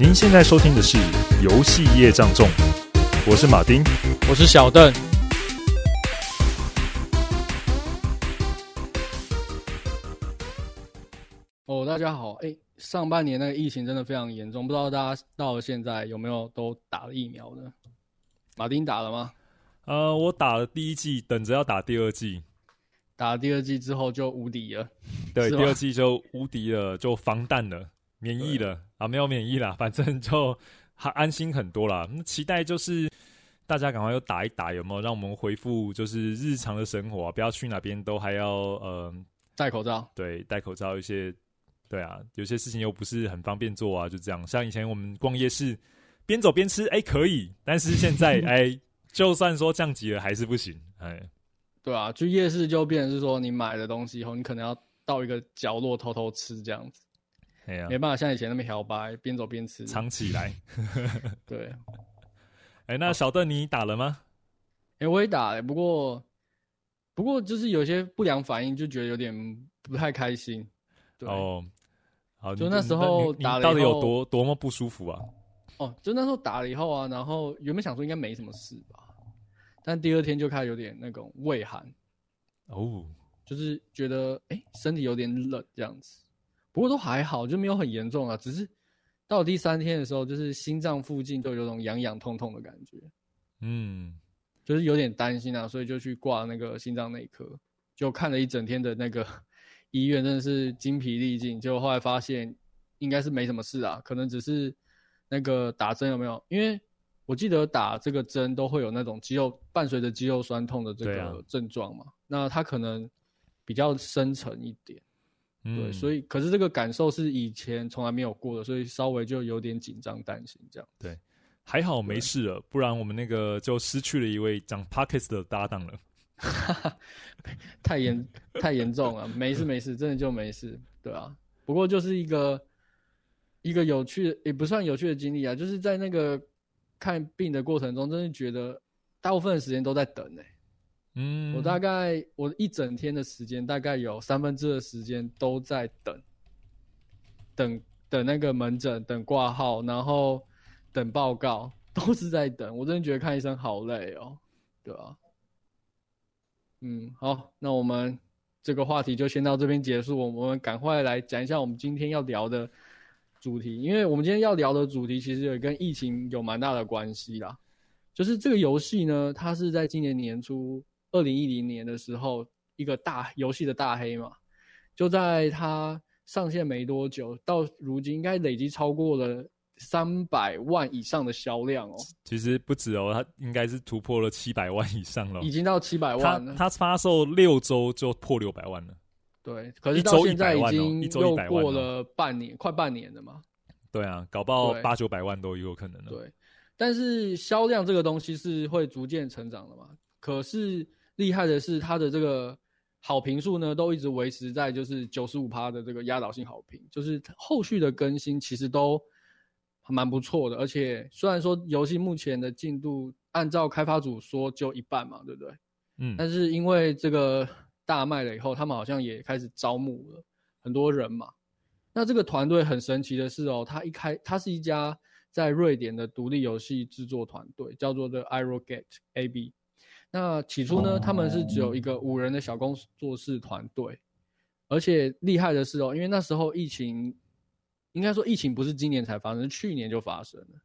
[0.00, 0.96] 您现在收听的是
[1.42, 2.46] 《游戏业障重》，
[3.28, 3.82] 我是马丁，
[4.30, 4.92] 我是小邓。
[11.64, 17.72] 哦，大家好，哎，上半年那个疫情真的非常严重，不知道大家到了现在有没有都打了疫苗呢？
[18.54, 19.32] 马丁打了吗？
[19.86, 22.40] 呃，我打了第一季，等着要打第二季。
[23.16, 24.88] 打了第二季之后就无敌了，
[25.34, 27.84] 对，第二季就无敌了，就防弹了，
[28.20, 30.56] 免疫了啊，没有免疫啦， 反正就
[30.94, 32.06] 还安心很多啦。
[32.10, 33.10] 那期待就是
[33.66, 37.32] 大家赶快又打一打，有没有让我们恢复就是日常的生活啊？
[37.32, 38.50] 不要去哪边都还要
[38.82, 39.14] 呃
[39.56, 41.34] 戴口罩，对，戴口罩，一些
[41.88, 44.46] 对啊，有些事情又不是很方便做啊，就这样。
[44.46, 45.78] 像以前我们逛夜市，
[46.26, 48.80] 边走边吃，哎、欸，可以，但是现在 哎、欸，
[49.12, 51.20] 就算说降级了，还是不行，哎。
[51.80, 57.00] 对啊，去夜市就变成是说，你买的东西以后，你可能要到一个角落偷偷吃这样子。
[57.68, 60.52] 哎呀，没办法像以前那么摇摆，边走边吃，藏起来。
[61.44, 61.66] 对。
[62.86, 64.18] 哎、欸，那小邓你打了吗？
[64.94, 66.24] 哎、欸，我也打了，不过
[67.14, 69.34] 不过就是有些不良反应，就觉得有点
[69.82, 70.66] 不太开心。
[71.18, 71.62] 对哦，
[72.38, 75.20] 好，就那时候打了以后，到底有多多么不舒服啊？
[75.76, 79.04] 哦，就那时候打了以后啊，然后原本想说应该没什么事吧。
[79.84, 81.86] 但第二天就开始有点那种畏寒，
[82.66, 83.04] 哦，
[83.44, 86.24] 就是觉得哎、欸、身体有点冷这样子，
[86.78, 88.36] 不过都还好，就没有很严重啊。
[88.36, 88.68] 只是
[89.26, 92.98] 到第三天的时候，就是心脏附近都有种痒痒痛痛的感觉，
[93.62, 94.16] 嗯，
[94.64, 97.58] 就是有点担心啊，所以就去挂那个心脏内科，
[97.96, 99.26] 就看了一整天的那个
[99.90, 101.60] 医院，真的是精疲力尽。
[101.60, 102.54] 结果后来发现
[102.98, 104.72] 应该是没什么事啊，可能只是
[105.28, 106.40] 那个打针有没有？
[106.46, 106.80] 因为
[107.26, 113.10] 我记得打这个针都会有那种肌肉伴随着肌肉酸痛的这个症状嘛，那它可能
[113.64, 115.02] 比较深层一点，
[115.64, 120.88] 嗯，对，所以可是这个感受是以前从来没有过的，所以稍微就有点紧张担心这样。
[120.98, 121.18] 对，
[121.62, 125.98] 还好没事了，不然我们那个就失去了一位讲 Pockets 的搭档了。
[127.82, 131.34] 太严太严重了，没事没事，真的就没事，对啊。
[131.64, 132.60] 不过就是一个
[133.62, 136.40] 一个有趣的，也不算有趣的经历啊，就是在那个。
[137.00, 138.82] 看病的过程中，真的觉得
[139.20, 140.48] 大部分的时间都在等呢、欸。
[141.20, 146.22] 嗯，我大概我一整天的时间，大概有三分之二的时间都在等，
[147.56, 150.40] 等等那个门诊，等挂号，然后
[150.92, 152.76] 等报告，都是在等。
[152.76, 154.38] 我真的觉得看医生好累哦、
[154.84, 155.16] 对吧、啊？
[156.82, 158.16] 嗯，好，那我们
[158.62, 160.16] 这个话题就先到这边结束。
[160.16, 162.70] 我们赶快来讲一下我们今天要聊的。
[163.40, 167.56] 主题，因为我们今天要聊的主题其实也跟疫情有蛮大的关系啦。
[168.12, 170.82] 就是这个游戏呢，它是在今年年初，
[171.12, 172.46] 二零一零年的时候，
[172.76, 174.32] 一个大游戏的大黑嘛，
[174.94, 179.44] 就在它上线没多久，到如今应该累积超过了
[179.78, 181.96] 三百万以上的销量哦。
[182.24, 186.54] 其实不止哦，它应该是突破了七百万以上了，已经到七百万了。
[186.56, 188.94] 它发售六周就破六百万了。
[189.42, 193.40] 对，可是到现在已经又过了半年，快半年了嘛。
[193.90, 196.10] 对啊，搞不好八九百万都有可能了。
[196.10, 196.30] 对，
[196.76, 199.88] 但是销量这个东西是会逐渐成长的嘛。
[200.20, 200.86] 可是
[201.18, 202.58] 厉害的是，它的这个
[203.00, 209.00] 好评数呢，都一直维持在就是九十五趴的这个压倒性好评，就是后续的更新其实都
[209.88, 210.56] 蛮不错的。
[210.56, 215.52] 而且虽然说游戏目前的进度按照开发组说就一半嘛，对不对？
[215.98, 217.48] 嗯，但是因为这个。
[217.88, 220.22] 大卖了以后，他们好像也开始招募了
[220.62, 221.26] 很多人嘛。
[221.94, 224.94] 那这个团队很神奇的是哦，它一开，它是一家
[225.30, 228.84] 在瑞典的独立游戏制作团队，叫做 The Irogate
[229.14, 229.54] AB。
[230.10, 234.00] 那起初呢，他们是只有一个五人的小工作室团队，
[234.68, 237.16] 而且厉害的是哦，因为那时候疫情，
[237.92, 240.60] 应该说疫情不是今年才发生，是去年就发生了。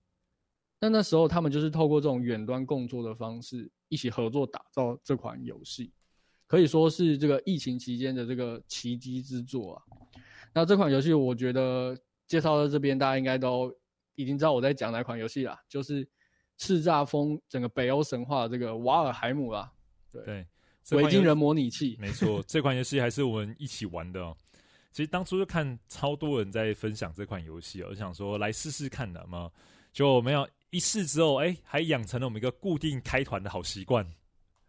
[0.79, 5.91] 那那时候他们就是透过这种远端共作的方式，一起合作打造这款游戏。
[6.45, 9.81] 可以说是这个疫情期间的这个奇迹之作啊！
[10.53, 11.97] 那这款游戏，我觉得
[12.27, 13.73] 介绍到这边，大家应该都
[14.13, 16.07] 已经知道我在讲哪款游戏啦，就是
[16.57, 19.71] 叱咤风整个北欧神话的这个瓦尔海姆啦。
[20.11, 20.45] 对，
[20.91, 24.35] 维京人模拟器，没错，这款游戏还是我们一起玩的哦。
[24.91, 29.51] 其实当初就看超多人在分享这款游戏，我想说来试试看的嘛。
[29.91, 34.05] 就没有一试之后，哎、欸，还养成了我们一个固定开团的好习惯。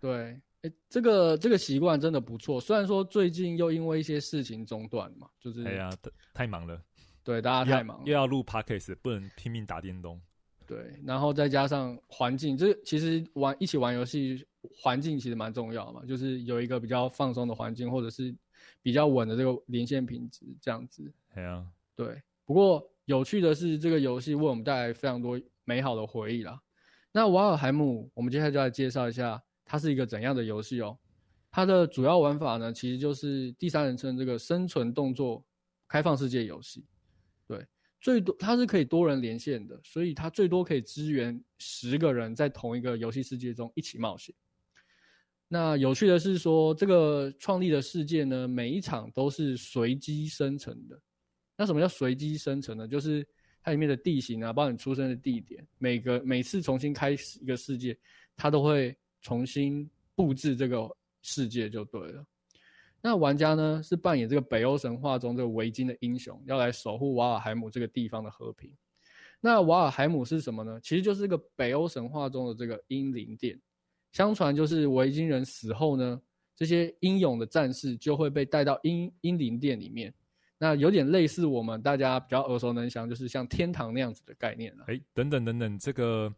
[0.00, 0.40] 对。
[0.62, 5.90] 欸、这个这个习惯真的不错，虽然说最近又因为一些事情中断嘛，就是哎呀，
[6.32, 6.80] 太忙了，
[7.22, 10.18] 对，大家太忙了，又要录 podcast，不能拼命打电动，
[10.66, 18.34] 对，然后再加上环境，这其实玩一起玩游戏，环境其实蛮重要嘛，就是有一个比较放松的环境，或者是
[18.82, 26.60] 比较稳的这个连线品质，这样子，对啊，对，不过有趣的是，这个游戏为我们带来非常多美好的回忆啦。
[27.12, 30.98] 那瓦尔海姆，我们接下来就来介绍一下，它是一个怎样的游戏哦。
[31.50, 35.44] 它的主要玩法呢，其实就是第三人称这个生存动作
[35.86, 36.84] 开放世界游戏。
[37.46, 37.64] 对，
[38.04, 44.34] 最多它是可以多人连线的，所以它最多可以支援十个人在同一个游戏世界中一起冒险。
[45.48, 51.00] 那有趣的是说，这个创立的世界呢，每一场都是随机生成的。
[51.56, 52.86] 那什么叫随机生成呢？
[52.86, 53.26] 就是
[53.62, 57.96] 它里面的地形啊，包括你出生的地点，每个每次重新开始一个世界，
[58.36, 62.26] 它都会重新布置这个世界就对了。
[63.06, 68.72] 那玩家呢，是扮演这个北欧神话中这个维京的英雄，要来守护瓦尔海姆这个地方的和平。
[69.42, 70.80] 那瓦尔海姆是什么呢？
[70.82, 73.60] 其实就是个北欧神话中的这个英灵殿。
[74.10, 76.18] 相传就是维京人死后呢，
[76.56, 80.14] 这些英勇的战士就会被带到英英灵殿里面。
[80.56, 84.84] 那有点类似我们大家比较耳熟能详，就是像天堂那样子的概念了。
[84.86, 86.34] 哎，等等等等，这个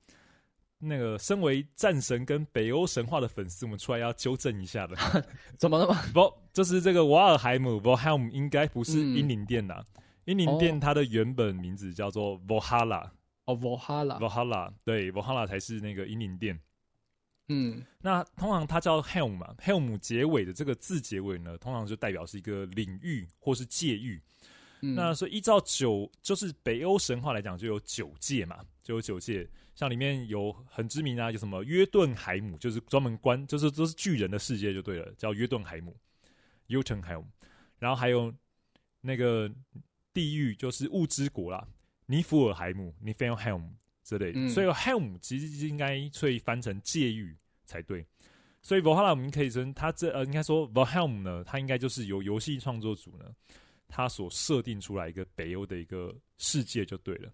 [0.78, 4.96] 那个身为战神跟北欧神话的粉丝，我们出来要纠正一下的。
[5.56, 6.02] 怎么了吗？
[6.12, 9.82] 不，就是这个瓦尔海姆 （Valheim） 应该不是英灵殿呐。
[10.26, 13.11] 英灵殿它的原本名字叫做 Valhalla。
[13.46, 14.19] 哦，Valhalla。
[14.19, 16.58] Valhalla，对，Valhalla 才是那个英灵殿。
[17.49, 24.20] 嗯，那通常它叫 Helm 嘛，Helm 结尾的这个字结尾呢，通常就代表是一个领域或是界域。
[24.82, 29.49] 嗯、那所以依照九，就是北欧神话来讲，就有九界嘛，就有九界。
[29.76, 35.96] 像里面有很知名啊，有什么约顿海姆，就是专门关，就是都是巨人的世界就对了，叫约顿海姆
[36.67, 37.25] （Jotunheim）。
[37.78, 38.34] 然后还有
[39.00, 39.49] 那个
[40.12, 41.64] 地狱，就是物之国啦，
[42.06, 43.62] 尼弗尔海姆 （Niflheim）。
[44.06, 48.06] 之类的，嗯、所以 Helm 其实应该可以翻成界域才对。
[48.62, 53.25] 所以 Valhalla 我们可以称它这呃，应该说 Valheim 呢，它应该就是由游戏创作组呢，
[53.88, 57.32] 它所设定出来一个北欧的一个世界就对了。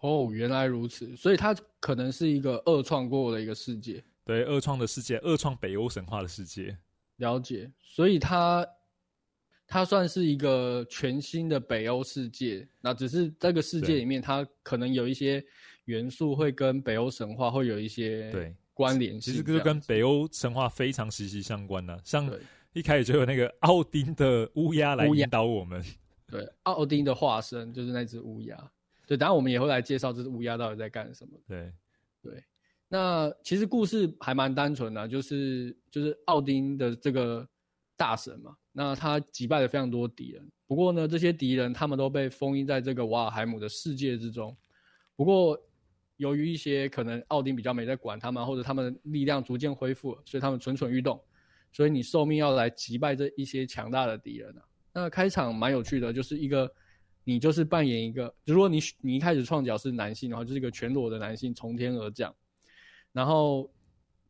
[0.00, 4.02] 哦，原来如此，所以它可能是一个二创过的一个世界。
[4.24, 6.76] 对，二创的世界，二创北欧神话的世界。
[7.16, 8.66] 了解，所以它
[9.66, 12.68] 它算是一个全新的北欧世界。
[12.80, 15.44] 那只是这个世界里面，它可能有一些。
[15.86, 22.00] 元素会跟北欧神话会有一些对关联性，其实就跟北欧神话非常息息相关的、啊。
[22.02, 22.28] 像
[22.72, 25.80] 一开始就有那个奥丁的乌鸦来引导我们，
[26.26, 28.72] 对，奥丁的化身就是那只乌鸦。
[29.06, 31.40] 对，当然我们也会来介绍这只乌鸦到底在干什么。
[31.46, 31.72] 对，
[32.22, 32.44] 对，
[32.88, 37.48] 那其实故事还蛮单纯的、啊，就是就是奥丁的这个
[37.96, 44.56] 大神嘛，那他击败了非常多敌人，不过呢，这些敌人他们都被封印在这个瓦尔海姆的世界之中，
[45.14, 45.58] 不过。
[46.18, 51.22] 由于一些可能奥丁比较没在管他们，或者他们的力量逐渐恢复了，所以他们蠢蠢欲动。
[51.70, 54.62] 所以你受命要来击败这一些强大的敌人啊。
[54.94, 56.72] 那开场蛮有趣的，就是一个
[57.26, 62.34] 你就是扮演一个，如果你你一开始创角是男性的话，就是一个全裸的男性从天而降，
[63.12, 63.68] 然后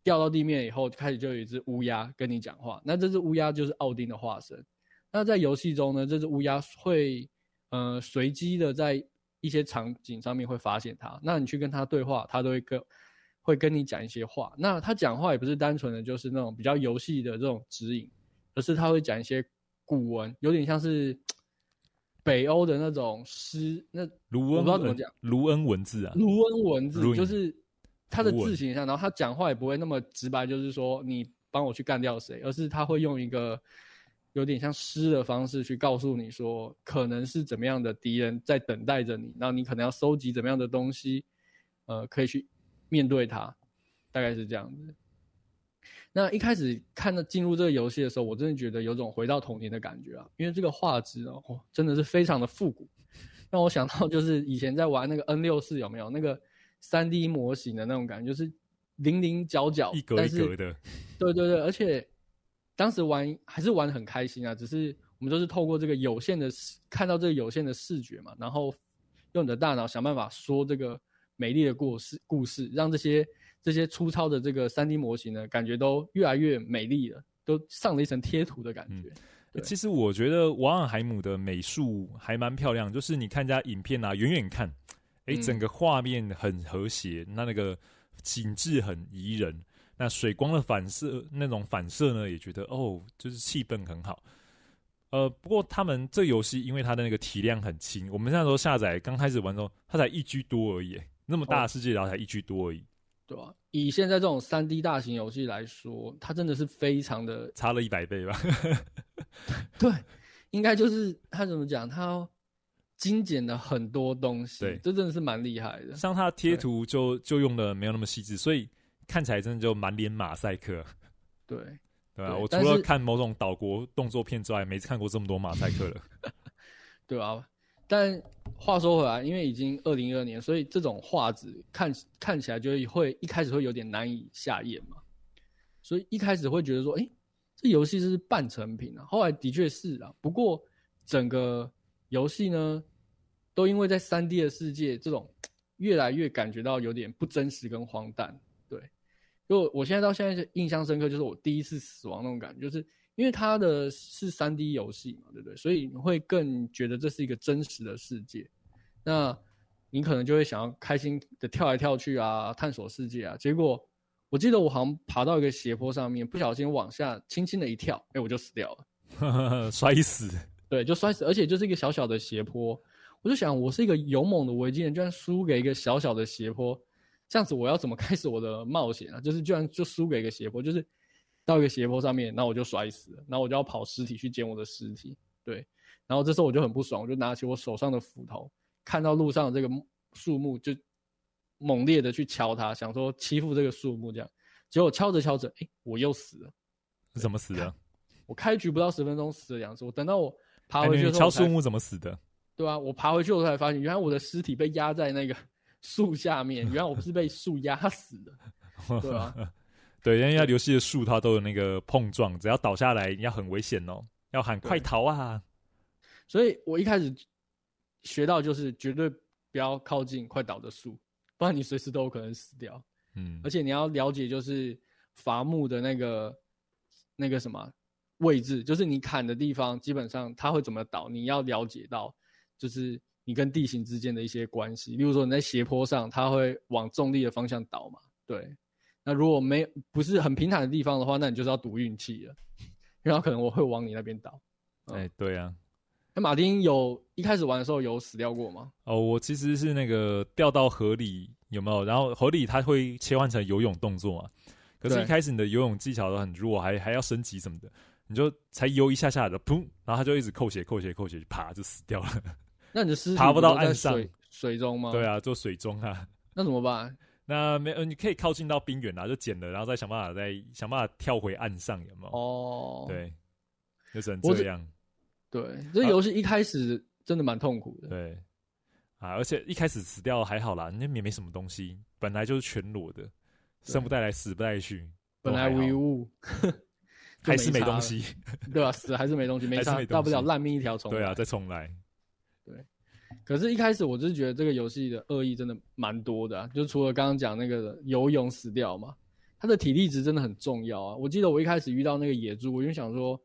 [0.03, 2.81] 掉到地面以后，开始就有一只乌鸦跟你讲话。
[2.85, 4.65] 那这只乌鸦就是奥丁的化身。
[5.13, 7.29] 那在游戏中呢，这只乌鸦会
[7.69, 9.05] 呃随机的在。
[9.43, 12.83] 一些场景上面会发现它，那你去跟他对话，他都会跟
[13.43, 14.53] 会跟你讲一些话。
[14.59, 18.11] 那他讲话也不是单纯的就是那种比较游戏的这种指引，
[18.55, 19.45] 而是他会讲一些
[19.85, 21.17] 古文，有点像是
[22.27, 23.87] 北欧的那种诗。
[23.91, 27.57] 那卢恩，我不知道怎么讲，卢恩文字啊，卢恩文字就是
[28.11, 33.59] 他的字形上，然后他讲话也不会那么直白，就是说你帮我去干掉谁，而是他会用一个。
[34.33, 41.25] 有点像诗的方式去告诉你说，可能是怎么样的敌人在等待着你，然后你可能要收集怎么样的东西，
[41.87, 42.47] 呃，可以去
[42.91, 43.57] 面对他，
[44.13, 44.95] 大概是这样子。
[46.17, 52.89] 那一开始看到进入这个游戏的时候，我真的觉得有种回到童年的感觉啊，因为这个画质哦，真的是非常的复古，
[53.51, 56.09] 让我想到就是以前在玩那个 N 六四有没有？
[56.09, 56.41] 那个
[56.81, 58.51] 三 D 模型的那种感觉，就是
[58.97, 60.75] 零零角角，一格一格的，
[61.19, 62.09] 对对对，而且。
[62.79, 68.75] 当时玩还是玩的很开心啊，只是我们都是透过这个有限的视，看到这个有限的视觉嘛，然后
[69.33, 71.01] 用你的大脑想办法说这个
[71.37, 73.27] 美丽的故事，故事让这些
[73.67, 79.13] 这些粗糙的这个三 D 模型呢，感觉都越来越美丽了，都上了一层贴图的感觉。
[79.55, 84.69] 嗯、其实我觉得瓦尔海姆的美术还蛮漂亮，就是你看人家影片啊，远远看，
[85.25, 87.77] 哎、欸，整个画面很和谐，那、嗯、那个
[88.23, 89.61] 景致很宜人。
[89.97, 94.23] 那水光的反射，那种反射呢，也觉得哦，就是气氛很好。
[95.11, 102.85] 呃，不过他们这游戏因为它的那个体量很轻，我们那时候下载刚开始玩的时候，它才一 G 多而已，那么大的世界然后才一 G 多而已。
[103.27, 108.39] 对啊，以现在这种三 D 大型游戏来说，它真的是非常的差了一百倍吧？
[109.79, 109.91] 对，
[110.51, 112.27] 应该就是它怎么讲，它
[112.97, 115.97] 精简了很多东西，对，这真的是蛮厉害的。
[115.97, 118.69] 像它贴图就就用的没有那么细致，所以
[119.09, 120.85] 看起来真的就满脸马赛克。
[121.47, 121.59] 对，
[122.15, 126.01] 对啊，我除了看某种岛国动作片之外，没看过这么多马赛克了。
[127.09, 127.47] 对啊，
[127.87, 128.21] 但
[128.57, 134.97] 话说回来，因为已经二零二二年，所以这种画质看看起来就会一开始会有点难以下咽嘛，
[135.83, 137.09] 所以一开始会觉得说，哎，
[137.55, 139.05] 这游戏是半成品啊。
[139.05, 140.63] 后来的确是啊，不过
[141.05, 141.71] 整个
[142.09, 142.83] 游戏呢，
[143.55, 145.33] 都因为在三 D 的世界，这种
[145.77, 148.39] 越来越感觉到有点不真实跟荒诞。
[148.69, 148.81] 对，
[149.49, 152.87] 就我现在到现在印象深刻，就是我第一次死亡那种感觉，就是。
[153.17, 155.57] 因为它的是三 D 游戏嘛，对不对？
[155.57, 158.49] 所以你会更觉得这是一个真实的世界，
[159.03, 159.37] 那
[159.89, 163.37] 你可能就会想要开心的跳来跳去啊，探索世界啊。
[163.37, 163.83] 结果
[164.29, 168.77] 我记得我好像爬到一个斜坡上面，不小心往下轻轻的一跳，哎，我就死掉
[169.19, 170.31] 了， 摔死。
[170.69, 172.79] 对，就摔死，而且就是一个小小的斜坡。
[173.23, 176.79] 我就想，我是一个勇猛的维京人，居然输给一个小小的斜坡，
[177.29, 179.21] 这样子我要怎么开始我的冒险啊？
[179.21, 180.87] 就是居然就输给一个斜坡，就是。
[181.47, 185.65] 到一个斜坡上面，然后我就摔死了，然后我就要跑尸体去捡我的尸体，对，
[186.07, 188.51] 然后这时候我就很不爽，我就拿起我手上的斧头，
[188.85, 189.73] 看到路上的这个
[190.13, 190.77] 树木，就
[191.59, 194.29] 猛烈的去敲它，想说欺负这个树木这样，
[194.69, 196.53] 结果敲着敲着，哎，我又死了，
[197.15, 197.73] 怎么死的？
[198.27, 200.37] 我开局不到十分钟死了两次，我等到我
[200.69, 202.19] 爬回去的时候，敲树木怎么死的？
[202.57, 205.37] 对啊，我爬回去我才发现，原来我的尸体被压在那个
[205.81, 208.33] 树下面，原来我不是被树压死的，
[209.01, 209.33] 对啊。
[210.07, 215.43] 对，因为游戏的树它都有那个碰撞，只要倒下来，你要很危险哦，要喊快逃啊！
[216.29, 217.13] 所以我一开始
[218.05, 219.19] 学到就是绝对不
[219.59, 220.97] 要靠近快倒的树，
[221.37, 222.81] 不然你随时都有可能死掉。
[223.17, 224.79] 嗯，而且你要了解就是
[225.17, 226.39] 伐木的那个
[227.17, 227.69] 那个什么
[228.19, 232.15] 位置，就是你砍的地方，基本上它会怎么倒，你要了解到
[232.57, 234.95] 就是你跟地形之间的一些关系。
[234.95, 237.99] 例如说你在斜坡上，它会往重力的方向倒嘛？
[238.25, 238.49] 对。
[239.09, 242.35] 那如果没不是很平坦的地方的话，那你就是要赌运气了，
[243.03, 244.31] 然后可能我会往你那边倒。
[244.87, 245.55] 哎、嗯欸，对啊。
[246.13, 248.73] 那马丁有一开始玩的时候有死掉过吗？
[248.83, 251.85] 哦，我其实是那个掉到河里有没有？
[251.85, 254.29] 然后河里它会切换成游泳动作嘛？
[254.81, 257.71] 可是，一开始你的游泳技巧都很弱，还还要升级什么的，
[258.09, 262.09] 你就才游一下下的，砰，然后它就一直扣血、扣血、扣血，啪就死掉了。
[262.73, 264.91] 那你的尸体爬不到岸上水，水中吗？
[264.91, 266.07] 对啊，就水中啊。
[266.35, 266.97] 那怎么办？
[267.29, 272.09] 那没呃，你可以靠近到冰原啊，就捡了，然后再想办法再想办法跳回岸上，有没有？
[272.17, 273.13] 哦，对，
[273.93, 274.65] 就只能这样。
[275.29, 275.43] 对，
[275.75, 277.89] 这游戏一开始真的蛮痛苦的。
[277.89, 278.17] 对，
[278.99, 283.11] 啊，而且一开始死掉还好啦，那也没什么东西，本来就是全裸的，
[283.65, 284.89] 生不带来，死不带去，
[285.21, 286.09] 本来无一物，
[287.23, 288.05] 还是没东西，
[288.53, 288.71] 对吧？
[288.71, 290.99] 死还是没东西，没 差，大不了烂命一条，重来。
[290.99, 291.69] 对啊，再重来。
[293.27, 298.95] 可是，一开始我就是觉得这个游戏的恶意真的蛮多的，就除了刚刚讲那个游泳死掉嘛，
[299.37, 300.95] 他的体力值真的很重要啊。
[300.95, 303.21] 我记得我一开始遇到那个野猪，我就想说，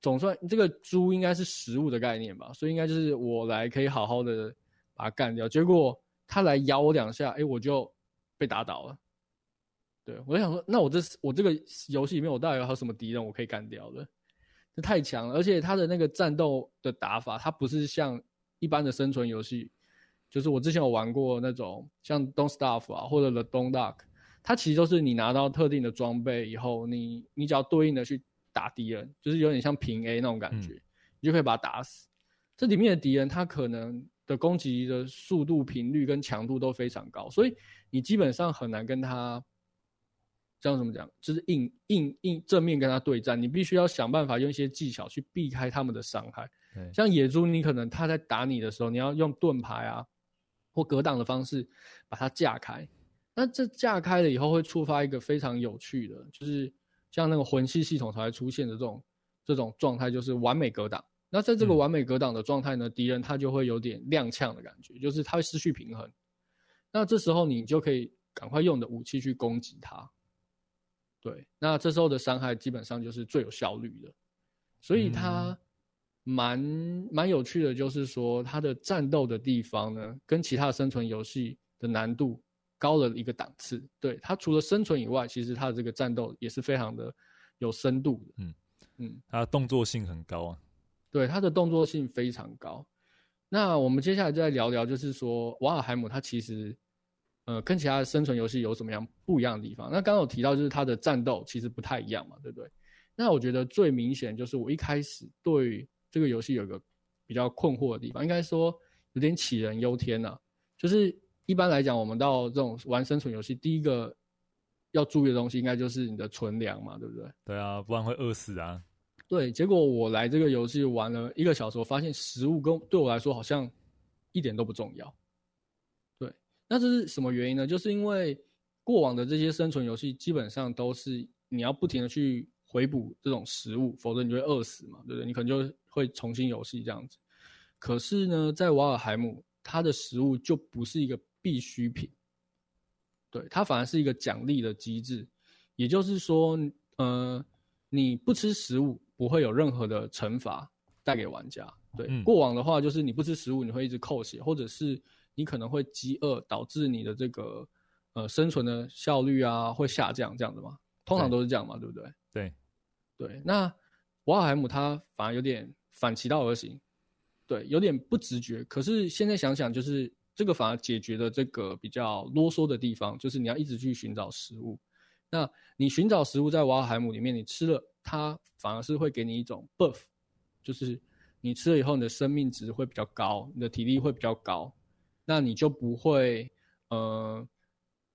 [0.00, 4.50] 总算这个猪应该是食物的概念吧，所以应该就是我来可以好好的
[4.94, 5.46] 把它干掉。
[5.46, 5.94] 结果
[6.26, 7.92] 他来咬我两下，哎，我就
[8.38, 8.98] 被打倒了。
[10.06, 11.52] 对，我就想说，那我这我这个
[11.88, 14.08] 游戏里面，我到底还有什么敌人我可以干掉的？
[14.74, 18.18] 这太强了，而且他的那个战斗的打法，它不是像。
[18.58, 19.70] 一般的生存游戏，
[20.30, 23.96] 就是我之前有玩过那种像 Don't Starve 啊，或者 The Don't Duck，
[24.42, 30.82] 它其实都是你拿到特定的装备以后，你你只要对应的去打敌人，就是有点像平 A 那种感觉，嗯、
[31.20, 32.08] 你就可以把它打死。
[32.56, 37.54] 这里面的敌人，他可能的攻击的速度、频率跟强度都非常高，所以
[37.90, 39.44] 你基本上很难跟他
[40.60, 46.48] 这样怎么讲，就是硬硬硬正面跟他对战，你必须要想办法用一些技巧去避开他们的伤害。
[46.92, 50.06] 像野猪，你可能他在打你的时候，你要用盾牌啊
[50.72, 51.68] 或格挡的方式
[52.08, 52.88] 把它架开。
[53.34, 56.72] 那这架开了以后，会触发一个非常有趣的，就是
[57.10, 59.04] 像那个魂系系统才会出现的这种
[59.44, 61.04] 这种状态，就是完美格挡。
[61.30, 66.08] 那在这个完美格挡的状态呢，敌人他就会有点踉跄的感觉，就是他会失去平衡。
[66.92, 70.08] 那这时候你就可以赶快用你的武器去攻击他。
[71.20, 74.12] 对，那这时候的伤害基本上就是最有效率的，
[74.80, 75.56] 所以他。
[76.26, 76.58] 嗯蛮
[77.12, 82.42] 蛮有趣的，就是说它的战斗的地方呢，跟其他的生存游戏的难度
[82.78, 83.86] 高了一个档次。
[84.00, 87.14] 对，它除了生存以外，其实它的这个战斗也是非常的
[87.58, 88.34] 有深度的。
[88.38, 88.54] 嗯
[88.96, 90.58] 嗯，它的动作性很高啊。
[91.10, 92.86] 对，它的动作性非常高。
[93.50, 96.74] 那我们接下来再聊聊，就是说瓦尔海姆它其实
[97.44, 99.90] 呃跟其他的生存游戏有什么样不一样的地方？
[99.92, 102.70] 那刚刚有提到，就是它的战斗其实不太一样嘛，对不对？
[103.14, 105.86] 那我觉得最明显就是我一开始对。
[106.14, 106.80] 这个游戏有个
[107.26, 108.72] 比较困惑的地方，应该说
[109.14, 110.38] 有点杞人忧天呐、啊。
[110.78, 111.12] 就是
[111.46, 114.16] 一般来讲，我们到这种玩生存游戏，第一个
[114.92, 117.28] 要注意的东西，应该就是你的存粮嘛，对不对？
[117.44, 118.80] 对啊，不然会饿死啊。
[119.26, 123.68] 对，结果我来这个游戏玩了一个小时，我发现食物跟对我来说好像
[124.30, 125.12] 一点都不重要。
[126.20, 126.32] 对，
[126.68, 127.66] 那这是什么原因呢？
[127.66, 128.40] 就是因为
[128.84, 135.24] 过往的这些生存游戏基本上都是你要不停的去回补这种食物，否则你就会饿死嘛，对不对？
[135.24, 137.16] 你可能就会重新游戏这样子。
[137.78, 142.10] 可是呢，在瓦尔海姆，它的食物就不是一个必需品，
[143.30, 145.24] 对，它反而是一个奖励的机制。
[145.76, 146.58] 也就是说，
[146.96, 147.44] 呃，
[147.88, 149.00] 你不吃食物。
[149.16, 150.68] 不会有任何的惩罚
[151.04, 151.72] 带给玩家。
[151.96, 155.00] 对，嗯、过往的话就是你不吃食物，你会一直扣血，或者是
[155.36, 157.64] 你可能会饥饿，导致你的这个
[158.14, 160.76] 呃生存的效率啊会下降，这样子嘛。
[161.04, 162.12] 通常都是这样嘛，对，对不对？
[162.32, 162.52] 对，
[163.16, 163.42] 对。
[163.44, 163.72] 那
[164.24, 166.80] 瓦尔海姆他反而有点反其道而行，
[167.46, 168.64] 对，有点不直觉。
[168.64, 174.78] 可是现在想想，就是这个反而解决了这个比较啰嗦的地方，就是你要一直去寻找食物。
[175.30, 177.82] 那你寻找食物在瓦尔海姆里面，你吃了。
[178.06, 180.02] 它反而是会给你一种 buff，
[180.62, 181.00] 就是
[181.40, 184.70] 你吃了以后，你的生命值会比较高，你的体力会比较高，
[185.24, 186.52] 那你就不会，
[186.88, 187.48] 呃，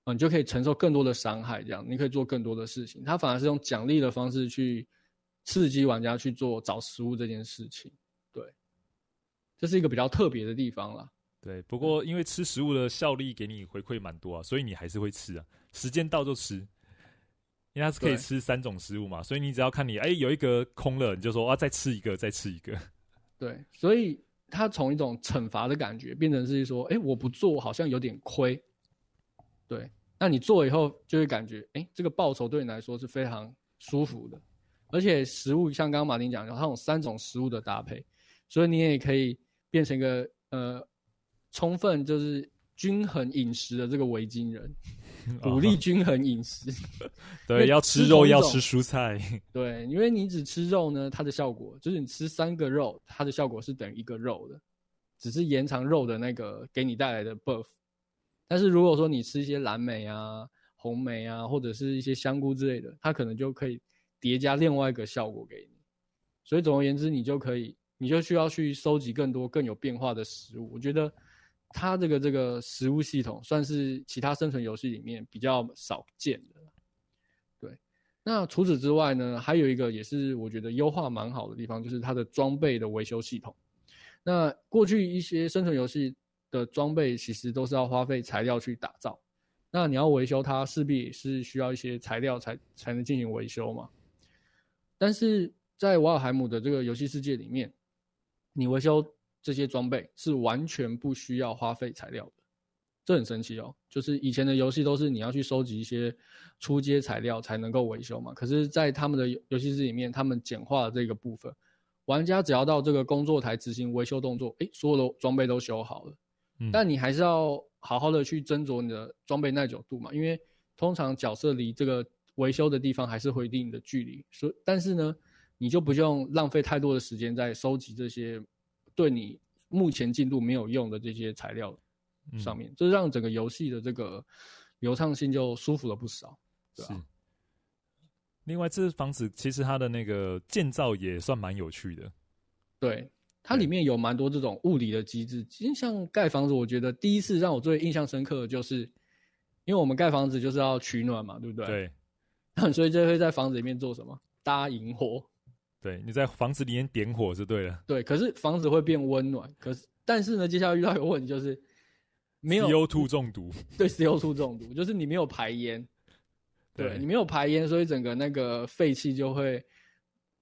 [0.10, 3.04] 呃，你就可以承受更多的伤害，这样你可以做更多的事情。
[3.04, 4.88] 它反而是用奖励的方式去
[5.44, 7.92] 刺激玩家去做找食物这件事情，
[8.32, 8.44] 对，
[9.58, 11.10] 这是一个比较特别的地方啦。
[11.42, 16.68] 对，不过因为吃食物的效力给你回馈蛮多啊，所以你还是会吃啊，时间到就吃。
[17.74, 22.76] 因为它是可以吃三种食物嘛，所以你只要看你哎、欸、有一个空了，你就说啊再吃一个，再吃一个。
[23.38, 28.62] 对，所以它从一种惩罚的感觉变成是说，哎、欸、我不做好像有点亏。
[29.68, 29.90] 对，
[30.20, 34.40] 那你做以后就会感觉，哎、欸、这个报酬对你来说是非常舒服的，
[34.90, 38.06] 而且食物像刚刚马丁讲的，它有三种食物的搭配，
[38.50, 40.88] 所以你也可以变成一个呃
[41.52, 44.76] 充分就是均衡饮食的这个维京人。
[45.44, 46.72] 鼓励均衡饮食，
[47.46, 49.20] 对，要吃肉，要吃蔬菜。
[49.54, 54.60] 对，因为你只吃肉呢，它的效果就是你吃三个肉，它的效果是等于一个肉的，
[55.20, 57.66] 只是延长肉的那个给你带来的 buff。
[58.50, 63.80] 但是如果说你吃一些蓝莓啊、红莓啊，或者是一些香菇之类的，它可能就可以
[64.20, 65.78] 叠加另外一个效果给你。
[66.44, 70.74] 所以总而言之，你就可以，你就需要去收集更多更有变化的食物。
[70.74, 71.10] 我觉得。
[71.72, 76.56] 它这个这个食物系统算是其他生存游戏里面比较少见的，
[77.60, 77.78] 对。
[78.24, 83.56] 那除此之外呢，还有一个也是我觉得优化蛮好的地方，就是它的装备的维修系统。
[84.24, 86.16] 那过去一些生存游戏
[86.52, 89.20] 的装备其实都是要花费材料去打造，
[89.72, 93.90] 那你要维修它，势必是需要一些材料才才能进行维修嘛。
[94.98, 97.74] 但是在瓦尔海姆的这个游戏世界里面，
[98.54, 99.06] 你维修。
[99.42, 102.44] 这些装备是完全不需要花费材料的，
[103.06, 103.74] 这很神奇哦。
[103.90, 106.14] 就是以前的游戏都是你要去收集一些
[106.60, 111.56] 初阶材料才能够维修嘛，可是，在他们的游戏室里面，他们简化了这个部分，
[112.04, 116.14] 玩家只要到这个工作台执行维修动作，诶，所有的装备都修好了。
[116.60, 116.72] 嗯。
[116.72, 120.40] 但你还是要好好的去斟酌你的装备耐久度嘛，因为
[120.78, 125.16] 通常角色离这个维修的地方还是会一定的距离，所以但是呢，
[125.58, 128.42] 你就不用浪费太多的时间在收集这些。
[128.96, 131.80] 对你目前进度没有用的这些材料
[132.38, 134.22] 上面，这、嗯、让整个游戏的这个
[134.80, 136.38] 流畅性就舒服了不少。
[136.76, 137.06] 对啊、
[138.44, 142.12] 另外，这房子其实它的那个建造也算蛮有趣的。
[142.78, 143.10] 对，
[143.42, 145.44] 它里面有蛮多这种物理的机制。
[145.46, 148.82] 其实像盖房子，我觉得第一次让我最印象深刻的就是，
[149.66, 151.66] 因为我们盖房子就是要取暖嘛，对不对？
[151.66, 151.92] 对。
[152.74, 154.20] 所以就会在房子里面做什么？
[154.44, 155.24] 搭营火。
[155.82, 157.84] 对，你在房子里面点火是对的。
[157.88, 161.58] 对，可是房子会变温暖，可是但是呢，接下来遇到一个问题就是
[162.42, 163.50] 没有 CO2 中毒。
[163.78, 165.88] 对，CO2 中毒就是你没有排烟，
[166.74, 169.64] 对，对你没有排烟，所以整个那个废气就会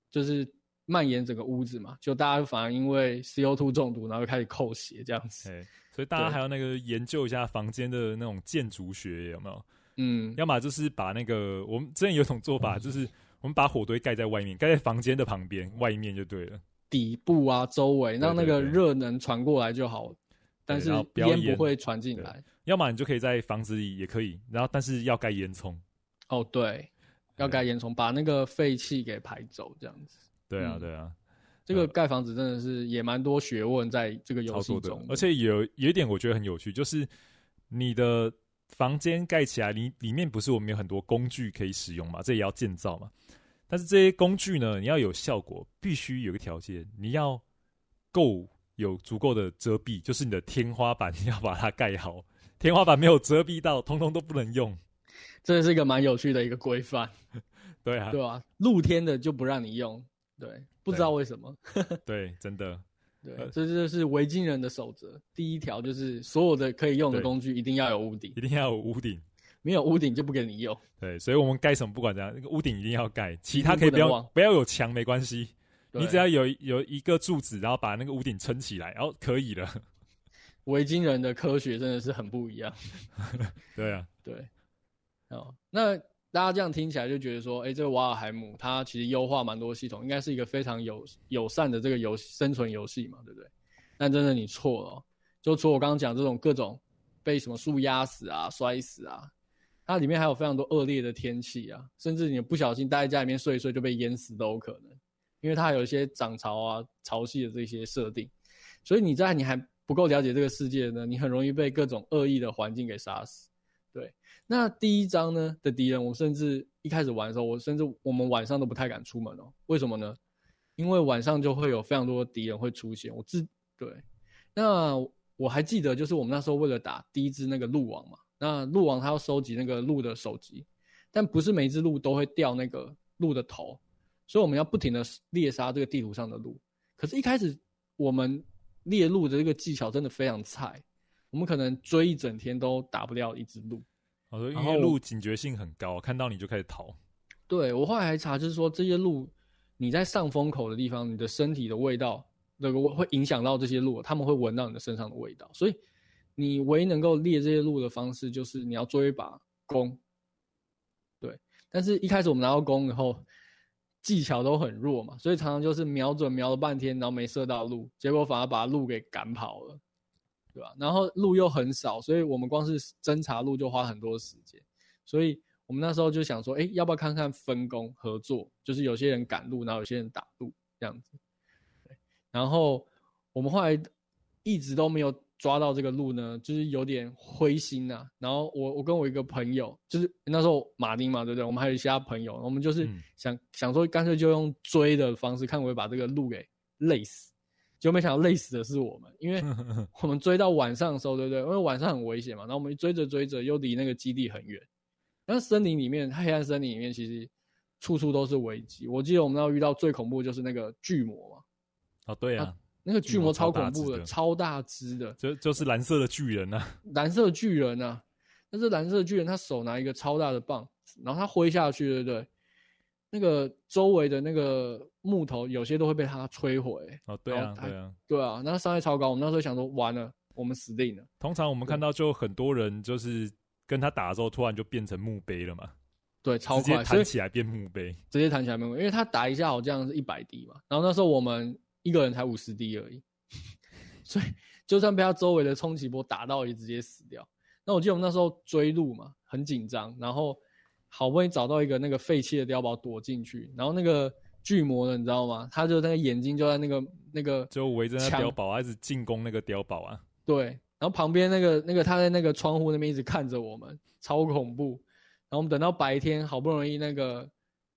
[0.10, 0.43] 就是
[0.88, 5.50] 蔓延整个屋子嘛，就大家反而因为 CO2 中毒，然后就开始扣血这样子。
[5.91, 9.65] 所以大家还要那个研究一下房间的那种建筑学有没有？
[9.97, 13.08] 嗯，要么就是把那个我们之前有一种做法就是。
[13.39, 16.60] 我们把火堆盖在外面，盖在房间的旁边，外面就对了。
[16.89, 20.12] 底部啊，周围让那个热能传过来就好，
[20.65, 22.43] 但是烟不会传进来。
[22.63, 25.73] 要么你就可以在房子里也可以，然后但是要盖烟囱。
[26.30, 26.89] 哦，对，
[27.36, 30.17] 要盖烟囱，把那个废气给排走，这样子。
[30.49, 31.12] 对啊，对啊，
[31.65, 37.07] 这个盖房子真的是也蛮多学问在这个游戏中，而且有有一点我觉得很有趣，就是
[37.67, 38.31] 你的
[38.69, 42.21] 房间盖起来，里里面不是我们有很多工具可以使用嘛？
[42.21, 43.12] 这也要建造嘛？
[43.67, 47.41] 但是这些工具呢，你要有效果，必须有个条件，你要
[48.13, 52.23] 够有足够的遮蔽，就是你的天花板要把它盖好，
[52.57, 54.77] 天花板没有遮蔽到，通通都不能用。
[55.43, 57.10] 这是一个蛮有趣的一个规范。
[57.83, 60.01] 对啊，对啊，露天的就不让你用。
[60.39, 61.56] 对，不知道为什么。
[62.06, 62.80] 对，真的。
[63.23, 65.19] 对，这就是维京人的守则。
[65.34, 69.21] 第一条就是所有的可以用的工具一定要有屋顶，一定要有屋顶，
[69.62, 70.80] 没有屋顶就不给你用。
[71.00, 75.50] 对，所以我们盖什么不管怎样，那个屋顶一定要盖，其他可以不要不，不要有墙没关系，
[75.91, 79.67] 你只要有有一个柱子，然后把那个屋顶撑起来，然后可以了。
[80.65, 82.73] 维京人的科学真的是很不一样。
[83.76, 84.47] 对啊，对，
[85.30, 86.00] 哦，那。
[86.32, 93.50] 大家这样听起来就觉得说，哎、这个瓦尔海姆它其实优化蛮多系统，应该是一个非常友友善的这个游戏生存游戏嘛，对不对？
[93.98, 95.04] 但真的你错了，
[95.42, 96.80] 就除我刚刚讲这种各种
[97.24, 99.24] 被什么树压死啊、摔死啊，
[99.86, 104.92] 它里面还有非常多恶劣的天气啊，甚至你不小心待在家里面睡一睡就被淹死都有可能，
[105.40, 108.30] 因为它有一些涨潮啊、潮汐的这些设定，
[108.84, 113.46] 所以你在你还不够了解这个世界呢，你很容易被各种恶意的环境给杀死，
[114.49, 119.53] 那第一章呢的敌人，我甚至一开始玩的时候，我甚至我们晚上都不太敢出门哦。
[119.65, 120.15] 为什么呢？
[120.75, 123.13] 因为晚上就会有非常多的敌人会出现。
[123.13, 123.45] 我自
[123.77, 123.89] 对，
[124.53, 124.95] 那
[125.36, 130.65] 我还记得，就是我们那时候为了打第一只那个鹿王嘛，那鹿王它要收集那个鹿的首级，
[131.12, 133.77] 但不是每一只鹿都会掉那个鹿的头，
[134.27, 136.57] 所以我们要不停的猎杀这个地图上的鹿。
[136.95, 137.57] 可是，一开始
[137.95, 138.41] 我们
[138.83, 140.81] 猎鹿的这个技巧真的非常菜，
[141.31, 143.83] 我们可能追一整天都打不掉一只鹿。
[144.30, 146.94] 好的，因为鹿警觉性很高，看到你就开始逃。
[147.48, 149.30] 对，我后来还查，就是说这些鹿，
[149.78, 155.50] 你在上风口的地方，你的身体的味道，那个会影响到这些鹿，他们会闻到你的身上的味道。
[155.54, 155.76] 所以
[156.36, 159.98] 你唯一能够猎这些鹿的方式，就是你要做一把弓。
[161.22, 161.40] 对，
[161.72, 163.24] 但是一开始我们拿到弓以后，
[164.02, 169.80] 技巧都很弱嘛，所以常常就是瞄准瞄了半天，然后没射到鹿，结果反而把鹿给赶跑了。
[170.58, 170.74] 对吧？
[170.80, 174.60] 然后路又很少，所以我们光是侦查路就花很多时间。
[175.06, 178.50] 所以我们那时候就想说，哎，要不要看看分工合作？
[178.63, 181.12] 就是有些人赶路，然后有些人打路这样子。
[181.84, 181.96] 对。
[182.32, 182.88] 然后
[183.34, 183.80] 我们后来
[184.41, 188.12] 一直都没有抓到这个路呢，就是有点灰心呐、啊。
[188.17, 191.43] 然后我我跟我一个朋友，就是那时候马丁嘛，对不对？
[191.43, 196.43] 我们还有其他朋友，我们就是想、嗯、想说，干脆就用追的方式，看会把这个路给
[196.80, 197.32] 累死。
[197.80, 199.42] 就没想到累死的是我们，因为
[200.02, 201.42] 我们追到晚上的时候，对不对？
[201.42, 202.44] 因为晚上很危险嘛。
[202.44, 204.62] 然后我们追着追着，又离那个基地很远。
[205.26, 207.30] 那森林里面，黑暗森林里面，其实
[207.80, 208.88] 处处都是危机。
[208.88, 211.44] 我记得我们要遇到最恐怖的就是那个巨魔嘛。
[212.08, 216.82] 哦，对啊，啊那个巨魔超恐怖的，超大只的，就就是蓝色的巨人呐、啊。
[216.94, 218.04] 蓝色巨人呐、啊，
[218.50, 220.68] 但是蓝色巨人，他手拿一个超大的棒，
[221.04, 222.28] 然后他挥下去，对不对？
[223.10, 227.00] 那个周围的那个木头，有些都会被它摧毁。
[227.06, 229.10] 哦，对啊，对啊，对啊，那伤害超高。
[229.10, 231.04] 我们那时候想说，完了，我们死定了。
[231.17, 233.32] 通常我们看到就很多人就是
[233.65, 235.70] 跟他打的时候，突然就变成墓碑了嘛。
[236.22, 238.82] 对，超快，弹起来变墓碑，直接弹起来变墓碑。
[238.82, 243.02] 因为他打一下好像是一百滴嘛，然后那时候我们一个人才五十滴而已，
[244.04, 244.26] 所以
[244.67, 247.28] 就算被他周围的冲击波打到，也直接死掉。
[247.63, 250.38] 那我记得我们那时候追路嘛，很紧张，然后。
[250.89, 254.12] 好不容易找到一个那个废弃的碉堡躲进去，然后那个
[254.47, 255.45] 巨魔的，你知道吗？
[255.51, 260.01] 他就那个眼睛就在那个那个就围着那碉堡，一直进攻那个碉堡啊。
[260.25, 260.45] 对，
[260.79, 264.81] 然后旁边那个那个他在那个窗户那边一直看着我们，超恐怖。
[265.27, 267.29] 然后我们等到白天，好不容易那个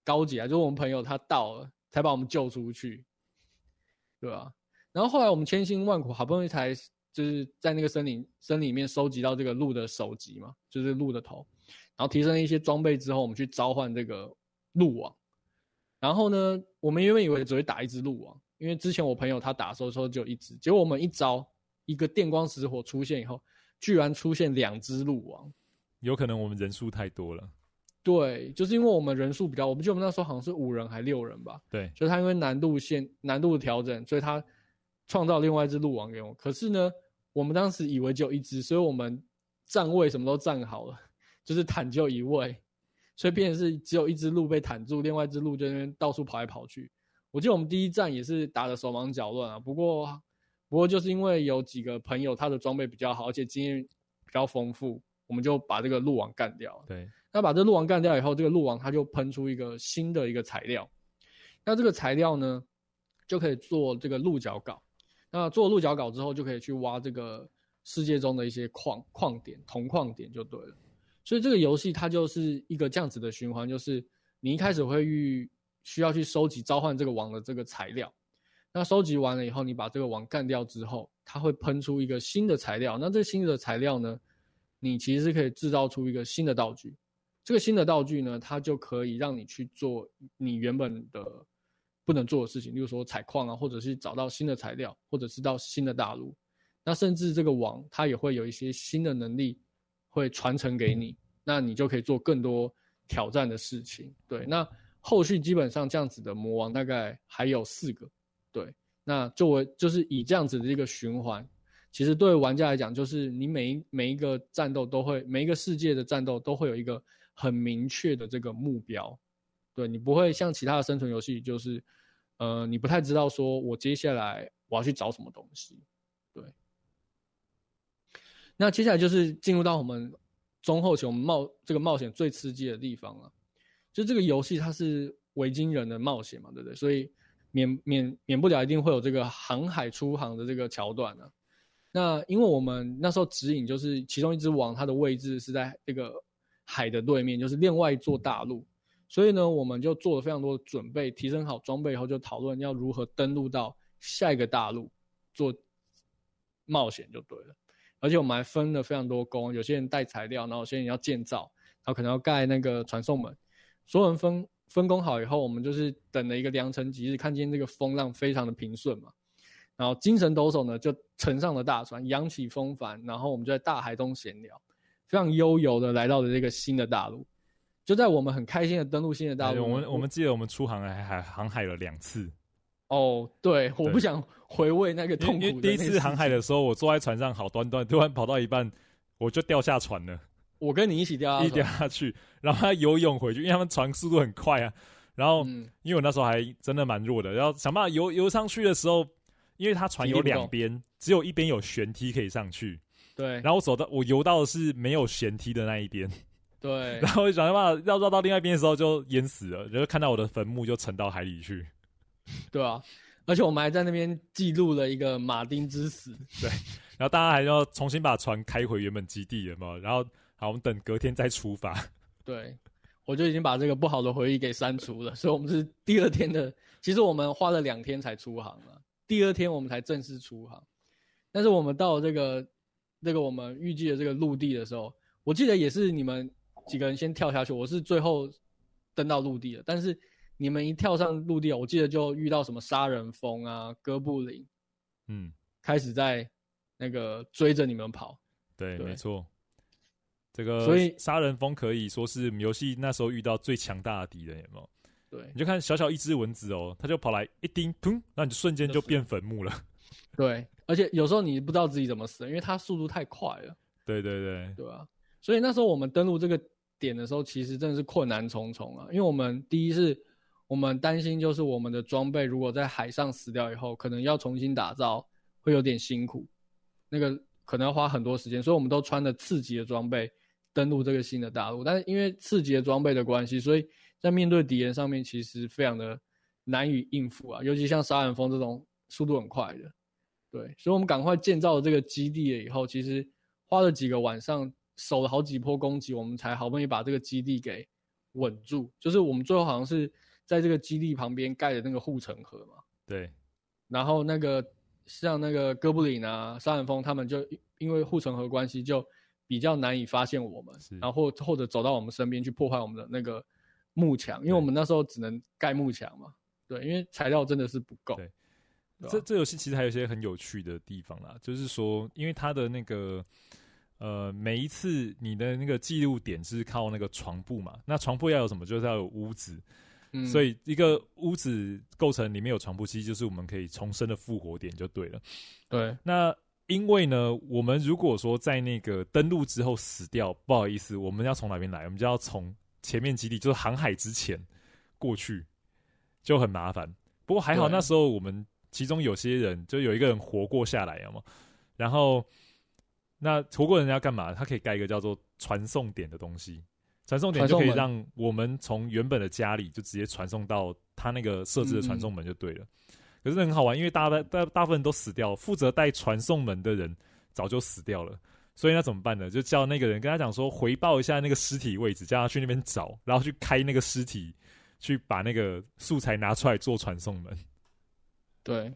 [0.04, 3.04] 高姐啊，就是我们朋友他到了，才把我们救出去，
[4.20, 4.48] 对啊？
[4.92, 6.72] 然后后来我们千辛万苦，好不容易才
[7.12, 11.44] 就是在那个森林森林里面收集到这个鹿的首级嘛，就是鹿的头。
[11.96, 14.32] 然后提升了一些装备之后，我们去召唤这个
[14.74, 15.12] 鹿王。
[16.00, 21.46] 然后呢，我们原本以为只会打一只鹿王，因为之前我朋友他打的时候说就一只，结果我们一招
[21.84, 23.40] 一个电光石火出现以后，
[23.78, 25.52] 居然出现两只鹿王。
[26.00, 27.48] 有可能我们人数太多了。
[28.02, 31.60] 对，就是因为我们人数比较，我们记得我们那时候好像是五人还六人吧。
[31.68, 34.42] 对，就是他因为难度线难度的调整，所以他
[35.06, 36.32] 创造另外一只鹿王给我。
[36.32, 36.90] 可是呢，
[37.34, 39.22] 我们当时以为只有一只，所以我们
[39.66, 40.98] 站位什么都站好了。
[41.44, 42.56] 就是 坦就一位，
[43.20, 46.90] 所以变成是只有一只鹿被坦住，另外一只鹿就在那边到处跑来跑去。
[47.30, 50.06] 我记得我们第一站也是打的手忙脚乱啊，不过
[50.70, 56.82] 不过就是因为有几个朋友他的装备比较好，而且经验比较丰富，我们就把这个鹿王干掉。
[56.86, 60.90] 对，那把这鹿王干掉以后，这个鹿王它就喷出一个新的一个材料，
[61.62, 62.64] 那这个材料呢
[63.28, 64.80] 就可以做这个鹿角镐。
[65.30, 67.46] 那做鹿角镐之后，就可以去挖这个
[67.84, 70.74] 世界中的一些矿矿点、铜矿点就对了。
[71.30, 74.04] 所以这个游戏它就是一个这样子的循环，就是
[74.40, 75.48] 你一开始会遇
[75.84, 78.12] 需要去收集召唤这个王的这个材料，
[78.72, 82.98] 那收集完了以后，你把这个网干掉之后，它会喷出一个新的材料。
[82.98, 84.18] 那这新的材料呢，
[84.80, 86.96] 你其实是可以制造出一个新的道具。
[87.44, 91.46] 这个新的道具呢，它就可以让你去做你原本的
[92.04, 96.34] 不能做的事情，例如说采矿啊，或者是找到新的材料，或者是到新的大陆。
[96.84, 99.60] 那甚至这个网，它也会有一些新的能力
[100.10, 102.70] 会传承给你，那你就可以做更多
[103.08, 104.14] 挑战的事情。
[104.28, 104.68] 对，那
[105.00, 108.06] 后续基本上这样子的魔王大概还有四个。
[108.52, 111.48] 对，那作为就是以这样子的一个循环，
[111.90, 119.18] 其实对玩家来讲，就是你每一每一个战斗都会，每一个世界的战斗都会有一个很明确的这个目标。
[119.74, 121.82] 对，你不会像其他的生存游戏，就是
[122.38, 125.80] 呃，你不太知道说我接下来我要去找什么东西。
[128.60, 130.12] 那接下来就是进入到我们
[130.60, 133.32] 中后期，我们冒这个冒险最刺激的地方了。
[133.90, 136.76] 就这个游戏它是维京人的冒险嘛，对不对？
[136.76, 137.10] 所以。
[137.52, 141.28] 免免免不了一定会有这个航海出航的这个桥段呢。
[141.90, 146.14] 那因为我们那时候指引就是其中一只网，它的位置是在这个
[146.64, 148.64] 海的对面，就是另外一座大陆。
[149.08, 154.88] 所以呢，我们就做了非常多的准备，提升好装备以后，就讨论要如何登陆到下一个大陆
[155.34, 155.52] 做
[156.66, 157.56] 冒险就对了。
[158.00, 161.50] 而且我们还分了非常多工，有些人带材料，然后有些人要建造，
[161.84, 163.36] 然后可能要盖那个传送门，
[163.86, 164.46] 所有人分。
[164.70, 169.10] 分工好以后，我们就是等了一个良辰吉日，看见这个风浪非常的平顺嘛，
[169.76, 174.56] 然后精神抖擞呢就乘上了大船，扬起风帆，然后我们就在大海中闲聊，
[175.08, 177.26] 非常悠游的来到了这个新的大陆。
[177.84, 182.30] 就在我们很开心的登陆新的大陆，哎，我们我们记得我们出航还还航海了两次。
[182.86, 185.46] 哦，对，我不想回味那个痛苦。
[185.46, 188.70] 因为第一次航海的时候，我坐在船上好端端，突然跑到一半，
[189.16, 190.20] 我就掉下船了。
[190.58, 194.70] 我跟你一起掉下，一掉下去，然后他游泳回去，因为他们船速度很快啊。
[195.14, 199.06] 然后，嗯、因为我那时候还真的蛮弱的，然后想办法游游上去的时候，
[199.56, 202.80] 因为他船有两边，只有一边有舷梯可以上去。
[203.14, 203.34] 对。
[203.40, 206.10] 然后我走到我游到的是没有舷梯的那一边。
[206.58, 206.98] 对。
[207.00, 211.66] 然后我想办法要绕到另外一边的时候就淹死了，然后看到我的坟墓就沉到海里去。
[212.50, 212.80] 对啊，
[213.30, 216.10] 而且我们还在那边记录了一个马丁之死。
[216.42, 216.50] 对。
[216.98, 219.78] 然后大家还要重新把船开回原本基地了嘛？
[219.78, 220.04] 然后。
[220.40, 221.78] 好，我们等隔天再出发。
[222.24, 222.56] 对，
[223.04, 226.50] 我就已经把这个不好的回忆给删除了，所以我们是第二天的。
[226.80, 230.66] 其实我们花了两天才出航了，第二天我们才正式出航。
[231.30, 232.48] 但是我们到了这个
[233.02, 234.90] 这个我们预计的这个陆地的时候，
[235.22, 236.30] 我记得也是你们
[236.66, 238.26] 几个人先跳下去，我是最后
[238.94, 239.62] 登到陆地的。
[239.66, 239.92] 但是
[240.40, 244.46] 你们一跳上陆地，我记得就遇到什么杀人蜂啊、哥布林，
[245.08, 246.26] 嗯，开始在
[246.78, 248.18] 那个追着你们跑。
[248.56, 249.26] 对，对没错。
[250.32, 254.70] 这个所以杀人蜂可以说是游戏那时候遇到最强大的敌人，有没有？
[255.10, 259.52] 对，你就看小小一只蚊子哦，它就跑来一叮，砰，那你就瞬间就变坟墓了。
[260.16, 263.54] 对，而且有时候你不知道自己怎么死，因为它速度太快了。
[263.84, 264.88] 对对对，对啊。
[265.20, 266.40] 所以那时候我们登陆这个
[266.78, 268.86] 点的时候，其实真的是困难重重啊。
[268.90, 270.00] 因为我们第一是，
[270.50, 275.08] 我们担心就是我们的装备如果在海上死掉以后，可能要重新打造，
[275.42, 276.26] 会有点辛苦，
[276.88, 280.10] 那个可能要花很多时间，所以我们都穿的次级的装备。
[280.52, 283.64] 登陆这个新的大陆，但是因为次级的装备的关系，所以
[284.00, 285.96] 在面对敌人上面其实非常的
[286.42, 289.72] 难以应付啊，尤其像杀人蜂这种速度很快的，
[290.32, 293.08] 对，所以我们赶快建造了这个基地了以后，其实
[293.46, 297.64] 花了几个晚上，守了好几波攻击，我们才好不容易把这个基地给
[298.14, 298.72] 稳住。
[298.80, 299.90] 就是我们最后好像是
[300.30, 303.10] 在这个基地旁边盖的那个护城河嘛，对，
[303.68, 304.44] 然后那个
[304.86, 307.26] 像那个哥布林啊、杀人蜂他们就
[307.58, 308.86] 因为护城河关系就。
[309.30, 313.24] 比较难以发现我们，然后或者走到我们身边去破坏我们的那个
[313.74, 316.12] 幕墙，因为我们那时候只能盖幕墙嘛。
[316.48, 317.94] 对，因为材料真的是不够。
[317.94, 318.10] 对，
[318.80, 323.04] 对这这游戏其实还有一些很有趣的地方啦，就是说，因为它的那个
[323.78, 328.44] 呃，每一次你的那个记录点是靠那个床铺嘛，那床铺要有什么？
[328.44, 329.40] 就是要有屋子，
[329.92, 335.00] 嗯，所以一个屋子构成里面有床铺，其实就是我们可以重生的复活点就对了。
[335.48, 336.14] 对，那。
[336.46, 341.62] 因为呢，我们如果说在那个登陆之后死掉，不好意思，我们要从哪边来？
[341.62, 344.20] 我们就要从前面基地，就是航海之前
[344.76, 345.24] 过去，
[346.02, 346.74] 就很麻烦。
[347.06, 351.00] 不过还好，那时候我们其中有些人就有一个人活过下来了嘛。
[351.56, 352.04] 然后
[352.98, 354.12] 那活过人家干嘛？
[354.12, 356.42] 他可以盖一个叫做传送点的东西，
[356.90, 362.44] 传送点就可以让我们从原本的家里就直接传送到他那个设置的传送门就对了。
[363.04, 366.76] 可是很好玩，因为大大大大部分都死掉了，负责带传送门的人
[367.12, 367.96] 早就死掉了，
[368.34, 369.08] 所以那怎么办呢？
[369.08, 374.12] 就叫那个人跟他讲说，回报一下那个尸体位置，叫他去那边找，然后去开那个尸体，
[374.58, 377.16] 去把那个素材拿出来做传送门。
[378.24, 378.52] 对，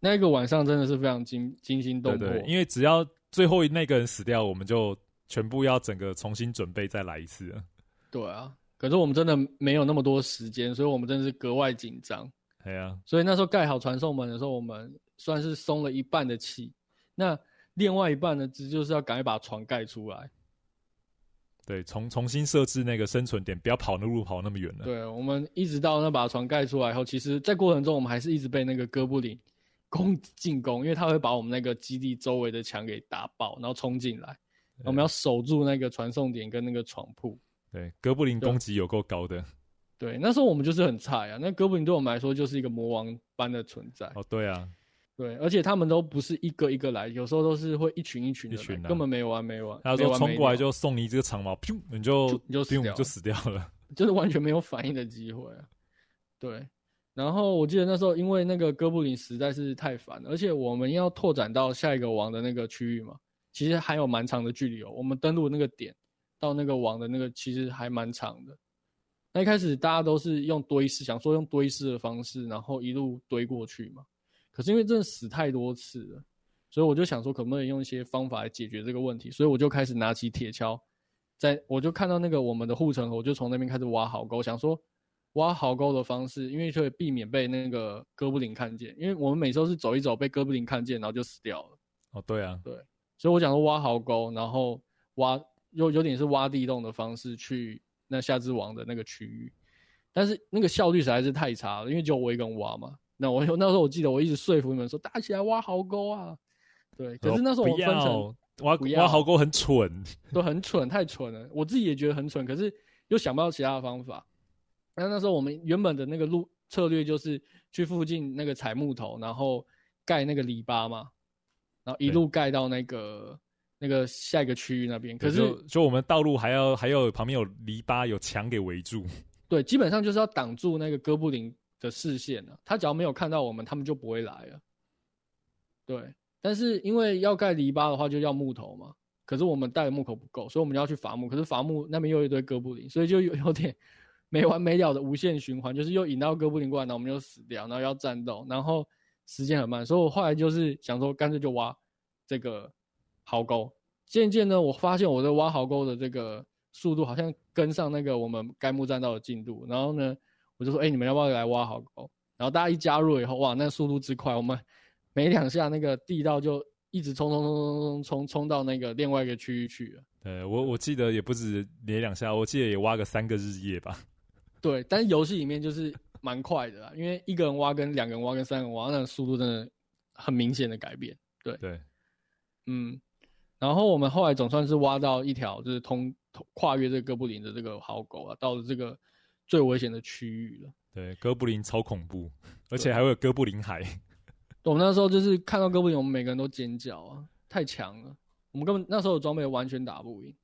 [0.00, 2.28] 那个晚上真的是非常惊惊心动魄。
[2.28, 4.98] 对，对，因为只要最后那个人死掉，我们就
[5.32, 7.64] 全部要整个重新准备再来一次了。
[8.10, 12.30] 对啊，可是我们真的没有那么多时间，所以我们真的是格外紧张。
[12.62, 16.70] 对啊，所以那时候盖好传送门的时候，我们算是松了一半的气。
[17.14, 17.38] 那
[17.72, 20.30] 另外一半呢，只就是要赶快把床盖出来。
[21.64, 24.84] 对，重重新设置那个生存点，不要跑那路跑那么远了。
[24.84, 29.40] 对，我们一直到那把床盖出来以后，其实，在过程中我们还是一直被那个哥布林
[29.88, 34.36] 攻进攻，因为他会把我们那个基地周围的墙给打爆，然后冲进来。
[34.84, 37.38] 我们要守住那个传送点跟那个床铺。
[37.70, 39.44] 对，哥布林攻击有够高的。
[39.98, 41.38] 对，那时候我们就是很菜啊。
[41.40, 44.06] 那哥布林对我们来说就是一个魔王般的存在。
[44.14, 44.68] 哦，对啊。
[45.14, 49.78] 对，而且他们都不是一个一个来，有时候都是会一群一群的，一群、啊、根本没完没完。
[49.84, 55.64] 他说冲过来就送你这个长矛，噗，你就你就死掉，就死掉了， 就是完全没有反应的机会啊。
[56.40, 56.66] 对，
[57.14, 63.14] 然后我记得那时候因为那个哥布林实在是太烦了，而且我们要拓展到下一个王的那个区域嘛，
[63.52, 64.90] 其实还有蛮长的距离哦。
[64.90, 65.94] 我们登录那个点
[66.40, 68.56] 到那个网的那个其实还蛮长的。
[69.32, 74.04] 那一开始大家都是用堆尸，想说用堆尸的方式，然后一路堆过去嘛。
[74.50, 76.24] 可是因为真的死太多次了，
[76.68, 79.30] 所以我就想说，可不可以用一些方法来解决这个问题？
[79.30, 80.78] 所以我就开始拿起铁锹，
[81.38, 84.78] 在我就看到那个我们的护城河，我就从那边开始挖壕沟，想说
[85.32, 91.78] 挖壕沟的方式，因为就会避免被那个哥布林看见，因为我们每次都是走一走被哥布林看见，然后就死掉了。
[92.10, 92.74] 哦，对啊，对，
[93.22, 94.82] 所以我讲说挖壕沟，然后
[95.14, 99.52] 挖又有点是挖地洞的方式去那夏之王的那个区域，
[100.12, 102.98] 但是那个效率实在是太差了，因为只有我一个人挖嘛。
[103.16, 106.36] 那我那时候我记得我一直说服你们说，大家起来挖壕沟啊，
[106.96, 107.16] 对。
[107.18, 111.48] 可是那时候我分成挖挖壕沟很蠢，都很蠢，太蠢了。
[111.52, 112.74] 我自己也觉得很蠢，可是
[113.06, 114.26] 又想不到其他的方法。
[114.96, 119.64] 那那时候我们原本的那个路策略就是去附近那个采木头，然后
[120.04, 121.08] 盖那个篱笆嘛，
[121.84, 123.38] 然后一路盖到那个
[123.78, 125.16] 那个下一个区域那边。
[125.18, 129.04] 可是就，就我们道路还要还有旁边有篱笆有墙给围住。
[129.48, 134.60] 对，基本上就是要挡住那个哥布林的视线啊，他只要没有看到我们，他们就不会来了。
[135.84, 138.92] 对，但是因为要盖篱笆的话，就要木头嘛。
[139.24, 141.28] 可是我们带的木头不够，所以我们要去伐木。
[141.28, 143.74] 可是伐木那边又有一堆哥布林，所以就有有点
[144.28, 148.86] 没完没了的无限循环，就是又引到哥布林过来，然后我们就死掉，然后要战斗，然后
[149.26, 149.84] 时间很慢。
[149.84, 151.76] 所以我后来就是想说，干脆就挖
[152.26, 152.72] 这个
[153.24, 153.72] 壕沟。
[154.06, 160.16] 渐渐呢，我发现我的挖壕沟的这个速度好像跟上那个我们盖木栈道的进度，然后呢。
[160.58, 162.08] 我就说，哎、欸，你们要不要来挖壕沟？
[162.36, 164.56] 然后大家一加入以后，哇，那速度之快，我们
[165.12, 170.02] 没两下，那个地道就一直冲冲冲冲冲冲冲到那个另外一个区域去了。
[170.22, 173.98] 对，我我记得也不止连两下，我记得也挖个三个日夜吧。
[174.62, 179.70] 对，但是游戏里面就是蛮快的啦，因为一个人挖跟两个人挖跟三个人挖，那个速度真的
[180.14, 181.14] 很明显的改变。
[181.44, 181.78] 对对，
[182.64, 182.98] 嗯，
[183.58, 188.98] 然后我们后来总算是挖到一条，就是通通跨越这个哥布林的这个壕沟啊，到了这个。
[189.48, 190.72] 最危险的区域了。
[190.94, 192.30] 对，哥布林超恐怖，
[192.70, 193.82] 而且还会有哥布林海。
[194.62, 198.16] 我们那时候就是看到哥布林，我们每个人都尖叫啊，太强了，
[198.52, 200.34] 我们根本那时候的装备完全打不赢。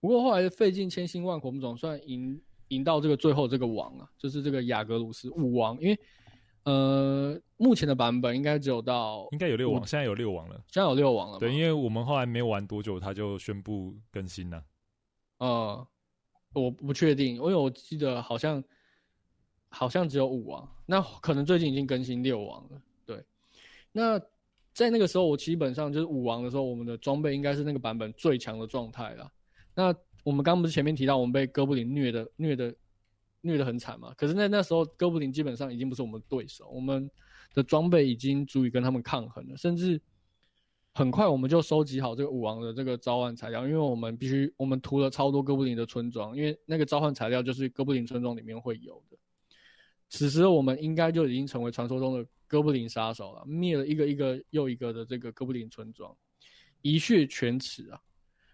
[0.00, 2.40] 不过后来费尽千辛万苦，我们总算赢
[2.74, 5.78] 赢到这个最后这个王啊，就是这个雅格鲁斯五王。
[5.80, 5.98] 因为
[6.64, 11.38] 呃，目前的版本应该只有到应该有六王，现在有六王了，现在有六王了。
[11.38, 14.64] 对，因为我们后来没玩多久，他就宣布更新了。
[15.38, 15.86] 呃。
[16.54, 18.62] 我不确定，因为我记得好像
[19.70, 22.82] 好像只有五王，那可能最近已经更新六王了。
[23.06, 23.24] 对，
[23.90, 24.20] 那
[24.74, 29.32] 在那个时候，我基本上就是五王的时候，我们的装备应该是那个版本最强的状态了。
[29.74, 32.74] 那我们刚不是前面提到我们被哥布林虐的虐的
[33.40, 34.12] 虐的很惨嘛？
[34.16, 37.10] 可是那那时候哥布林基本上已经不是我们的对手，我们
[37.54, 40.00] 的装备已经足以跟他们抗衡了，甚至。
[40.94, 49.16] 很快我们就收集好这个武王的这个召唤材料，因为我们必须我们屠了超多哥布林的村庄，因为那个召唤材料就是哥布林村庄里面会有的。
[50.10, 56.14] 此时我们应该就已经成为传说中的哥布林杀手了，灭了一个一个又一个的这个哥布林村庄，
[56.82, 57.98] 一雪前耻啊！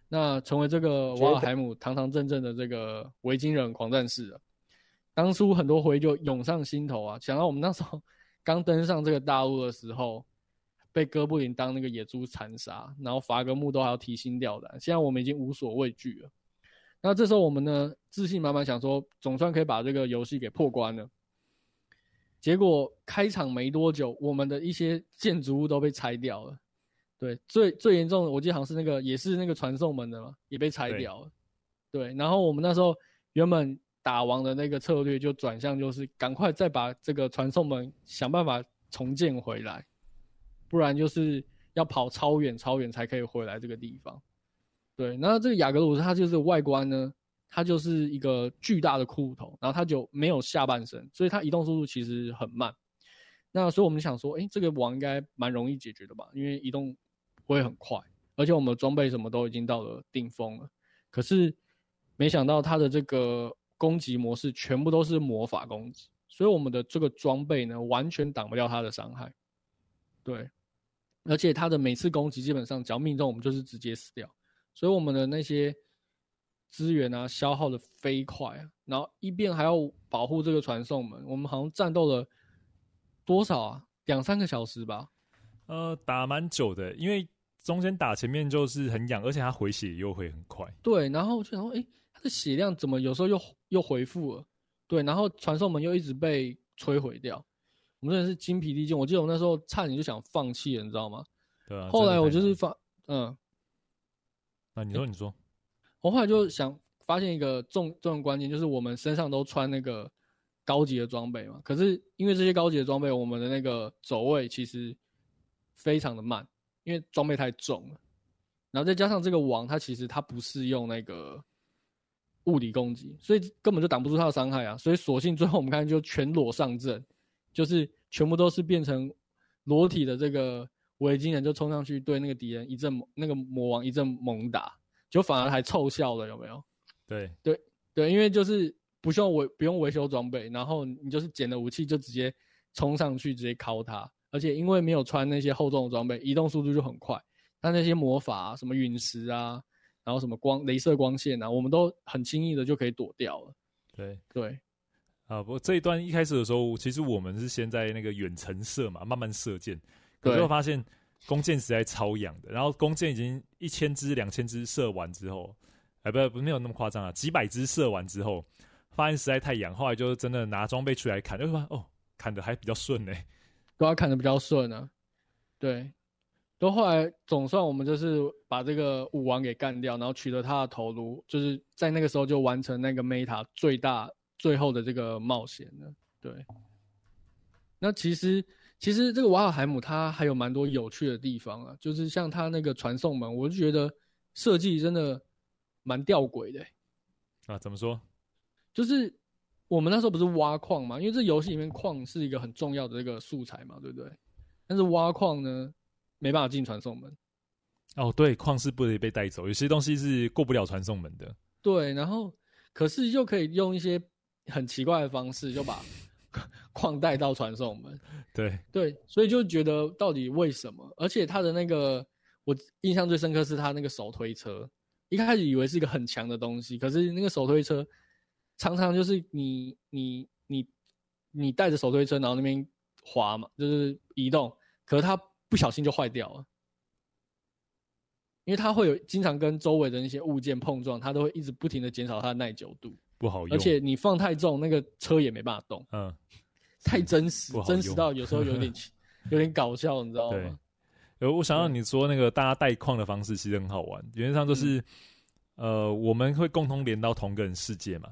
[0.08, 4.40] 那成为这个瓦尔海姆堂堂正正的这个维京人狂战士啊！
[5.14, 8.02] 当初很多回忆就涌上心头啊，想到我们那时候
[8.42, 10.24] 刚登上这个大陆的时候。
[10.90, 14.70] 被哥布林当那个野猪残杀，然后伐个木都还要提心吊胆。
[14.80, 16.30] 现在我们已经无所畏惧了。
[17.00, 21.08] 那这时候我们呢，自信满满，想说总算可以把这个游戏给破关了。
[22.40, 26.58] 结果开场没多久，我们的一些建筑物都被拆掉了。
[27.18, 31.30] 对，最最严重的，我记得好像是那个，也是那个传送门的嘛，也被拆掉了。
[31.90, 32.94] 对，然后我们那时候
[33.32, 39.84] 原本打王的那个策略就转向，就是赶快再把这个传送门想办法重建回来。
[40.68, 44.20] 不然就是要跑超远超远才可以回来这个地方。
[44.94, 47.12] 对，那这个雅格鲁斯它就是外观呢，
[47.48, 52.72] 它就是一个巨大的骷髅头，然后它就没有下半身，所以它移动速度其实很慢。
[53.50, 56.28] 那所以我们想说，哎、欸，这个王应该蛮容易解决的吧？
[56.34, 56.94] 因为移动
[57.54, 57.98] 会很快，
[58.36, 60.68] 而且我们的装备什么都已经到了顶峰了。
[61.10, 61.56] 可是
[62.16, 69.32] 没想到他的这个攻击模式全部都是魔法攻击，所以我们的这个装备呢，完全挡不掉他的伤害。
[70.22, 70.50] 对，
[71.24, 74.28] 而且他的每次攻击基本上只要命中，我们就是直接死掉。
[74.74, 75.74] 所以我们的那些
[76.68, 79.74] 资源啊，消耗的飞快啊，然后一边还要
[80.10, 82.28] 保护这个传送门，我们好像战斗了
[83.24, 83.84] 多少啊？
[84.04, 85.08] 两三个小时吧？
[85.66, 87.28] 呃，打蛮久的，因为
[87.68, 90.66] 中间打前面就是很痒，而且他回血又会很快。
[90.82, 93.38] 对，然后就想说，哎，他的血量怎么有时候又
[93.68, 94.44] 又回复了？
[94.86, 97.36] 对，然后传送门又一直被摧毁掉，
[98.00, 98.96] 我们真的是精疲力尽。
[98.96, 101.22] 我记得我那时候差点就想放弃了，你知道吗？
[101.66, 101.90] 对啊。
[101.90, 102.74] 后来我就是发，
[103.08, 103.36] 嗯。
[104.72, 105.34] 那你说，你说，
[106.00, 110.10] 我后来就想发现一个重重关键，就是我们身上都穿那个
[110.64, 111.60] 高级的装备嘛。
[111.62, 114.96] 可是因为这些高级的装备，我们的那个走位其实
[115.76, 116.48] 非常的慢，
[116.88, 118.00] 因为装备太重了。
[118.70, 121.42] 然后再加上这个王，它其实它不是用那个
[122.44, 124.76] 物理攻击，所以根本就挡不住它的伤害啊。
[124.76, 127.04] 所以索性最后我们看就全裸上阵，
[127.52, 129.12] 就是全部都是变成
[129.64, 130.68] 裸体的这个。
[130.98, 134.76] 维京人就冲上去对那个敌人一阵那个魔王一阵猛打，
[135.08, 136.60] 就反而还凑效了，有没有？
[137.06, 137.60] 对对
[137.94, 142.34] 对，因为就是不需要维不用维修装备，然后你就是捡了武器就直接
[142.74, 147.20] 冲上去直接敲他，而且因为没有穿那些厚重的装备，移动速度就很快。
[147.60, 149.60] 但那些魔法啊，什么陨石啊，
[150.04, 153.52] 然后什么光镭射光线啊，我们都很轻易的就可以躲掉了。
[153.96, 154.58] 对对，
[155.26, 159.80] 啊，不过这一段一开始的时候，其实我们是先在那个远程射嘛，慢慢射箭。
[160.20, 160.84] 可是我发现
[161.26, 165.52] 弓箭实在超痒的，然后弓箭已经一千支、两千支射完之后，
[166.02, 168.44] 哎，不不，没有那么夸张啊，几百支射完之后，
[168.92, 171.84] 发现实在太痒，后来就真的拿装备出来砍，就发现哦，
[172.16, 173.12] 砍的还比较顺呢，
[173.78, 174.90] 都要砍的比较顺啊。
[175.58, 175.90] 对，
[176.58, 185.94] 都后来总算我们就是把这个武王给干掉，然后取得他的头颅，就是在那个时候就完成那个 Meta 最大最后的这个冒险了。
[186.20, 186.44] 对，
[187.78, 188.44] 那其实。
[188.80, 193.92] 其实这个瓦尔海姆它还有蛮多有趣的地方啊，就是像它那个传送门，我就觉得
[194.34, 195.20] 设计真的
[195.82, 196.72] 蛮吊诡的、欸。
[197.46, 198.00] 啊，怎么说？
[198.72, 199.12] 就是
[199.68, 204.10] 我们那时候不是挖矿嘛，因为这游戏里面矿是一个很重要的这个素材嘛，对不对？
[204.66, 205.72] 但是挖矿呢，
[206.18, 207.16] 没办法进传送门。
[207.96, 211.34] 哦，对，矿是不能被带走，有些东西是过不了传送门的。
[211.62, 212.34] 对，然后
[212.72, 214.00] 可是又可以用一些
[214.46, 215.80] 很奇怪的方式就把。
[216.74, 217.98] 矿带到传送门，
[218.34, 220.86] 对对，所以就觉得到底为什么？
[220.98, 222.06] 而且他的那个，
[222.44, 224.68] 我印象最深刻是他那个手推车，
[225.08, 227.84] 一开始以为是一个很强的东西，可是那个手推车
[228.58, 230.68] 常常就是你你你
[231.30, 232.66] 你带着手推车，然后那边
[233.02, 234.54] 滑嘛，就是移动，
[234.84, 235.16] 可是它
[235.48, 236.44] 不小心就坏掉了，
[238.44, 242.94] 因为它会有经常跟周围的那些物件碰撞，它都会一直不停的减少它的耐久度。
[243.16, 245.84] 不好用，而且你放太重，那个车也没办法动。
[245.92, 246.14] 嗯，
[246.84, 248.72] 太真实，真实到有时候有点
[249.30, 250.58] 有点搞笑，你知道吗？
[251.18, 254.78] 对，我想让你说那个大家带矿的方式其实很好玩，原则上就是，
[255.56, 258.08] 嗯、呃，我们会共同连到同个人世界嘛。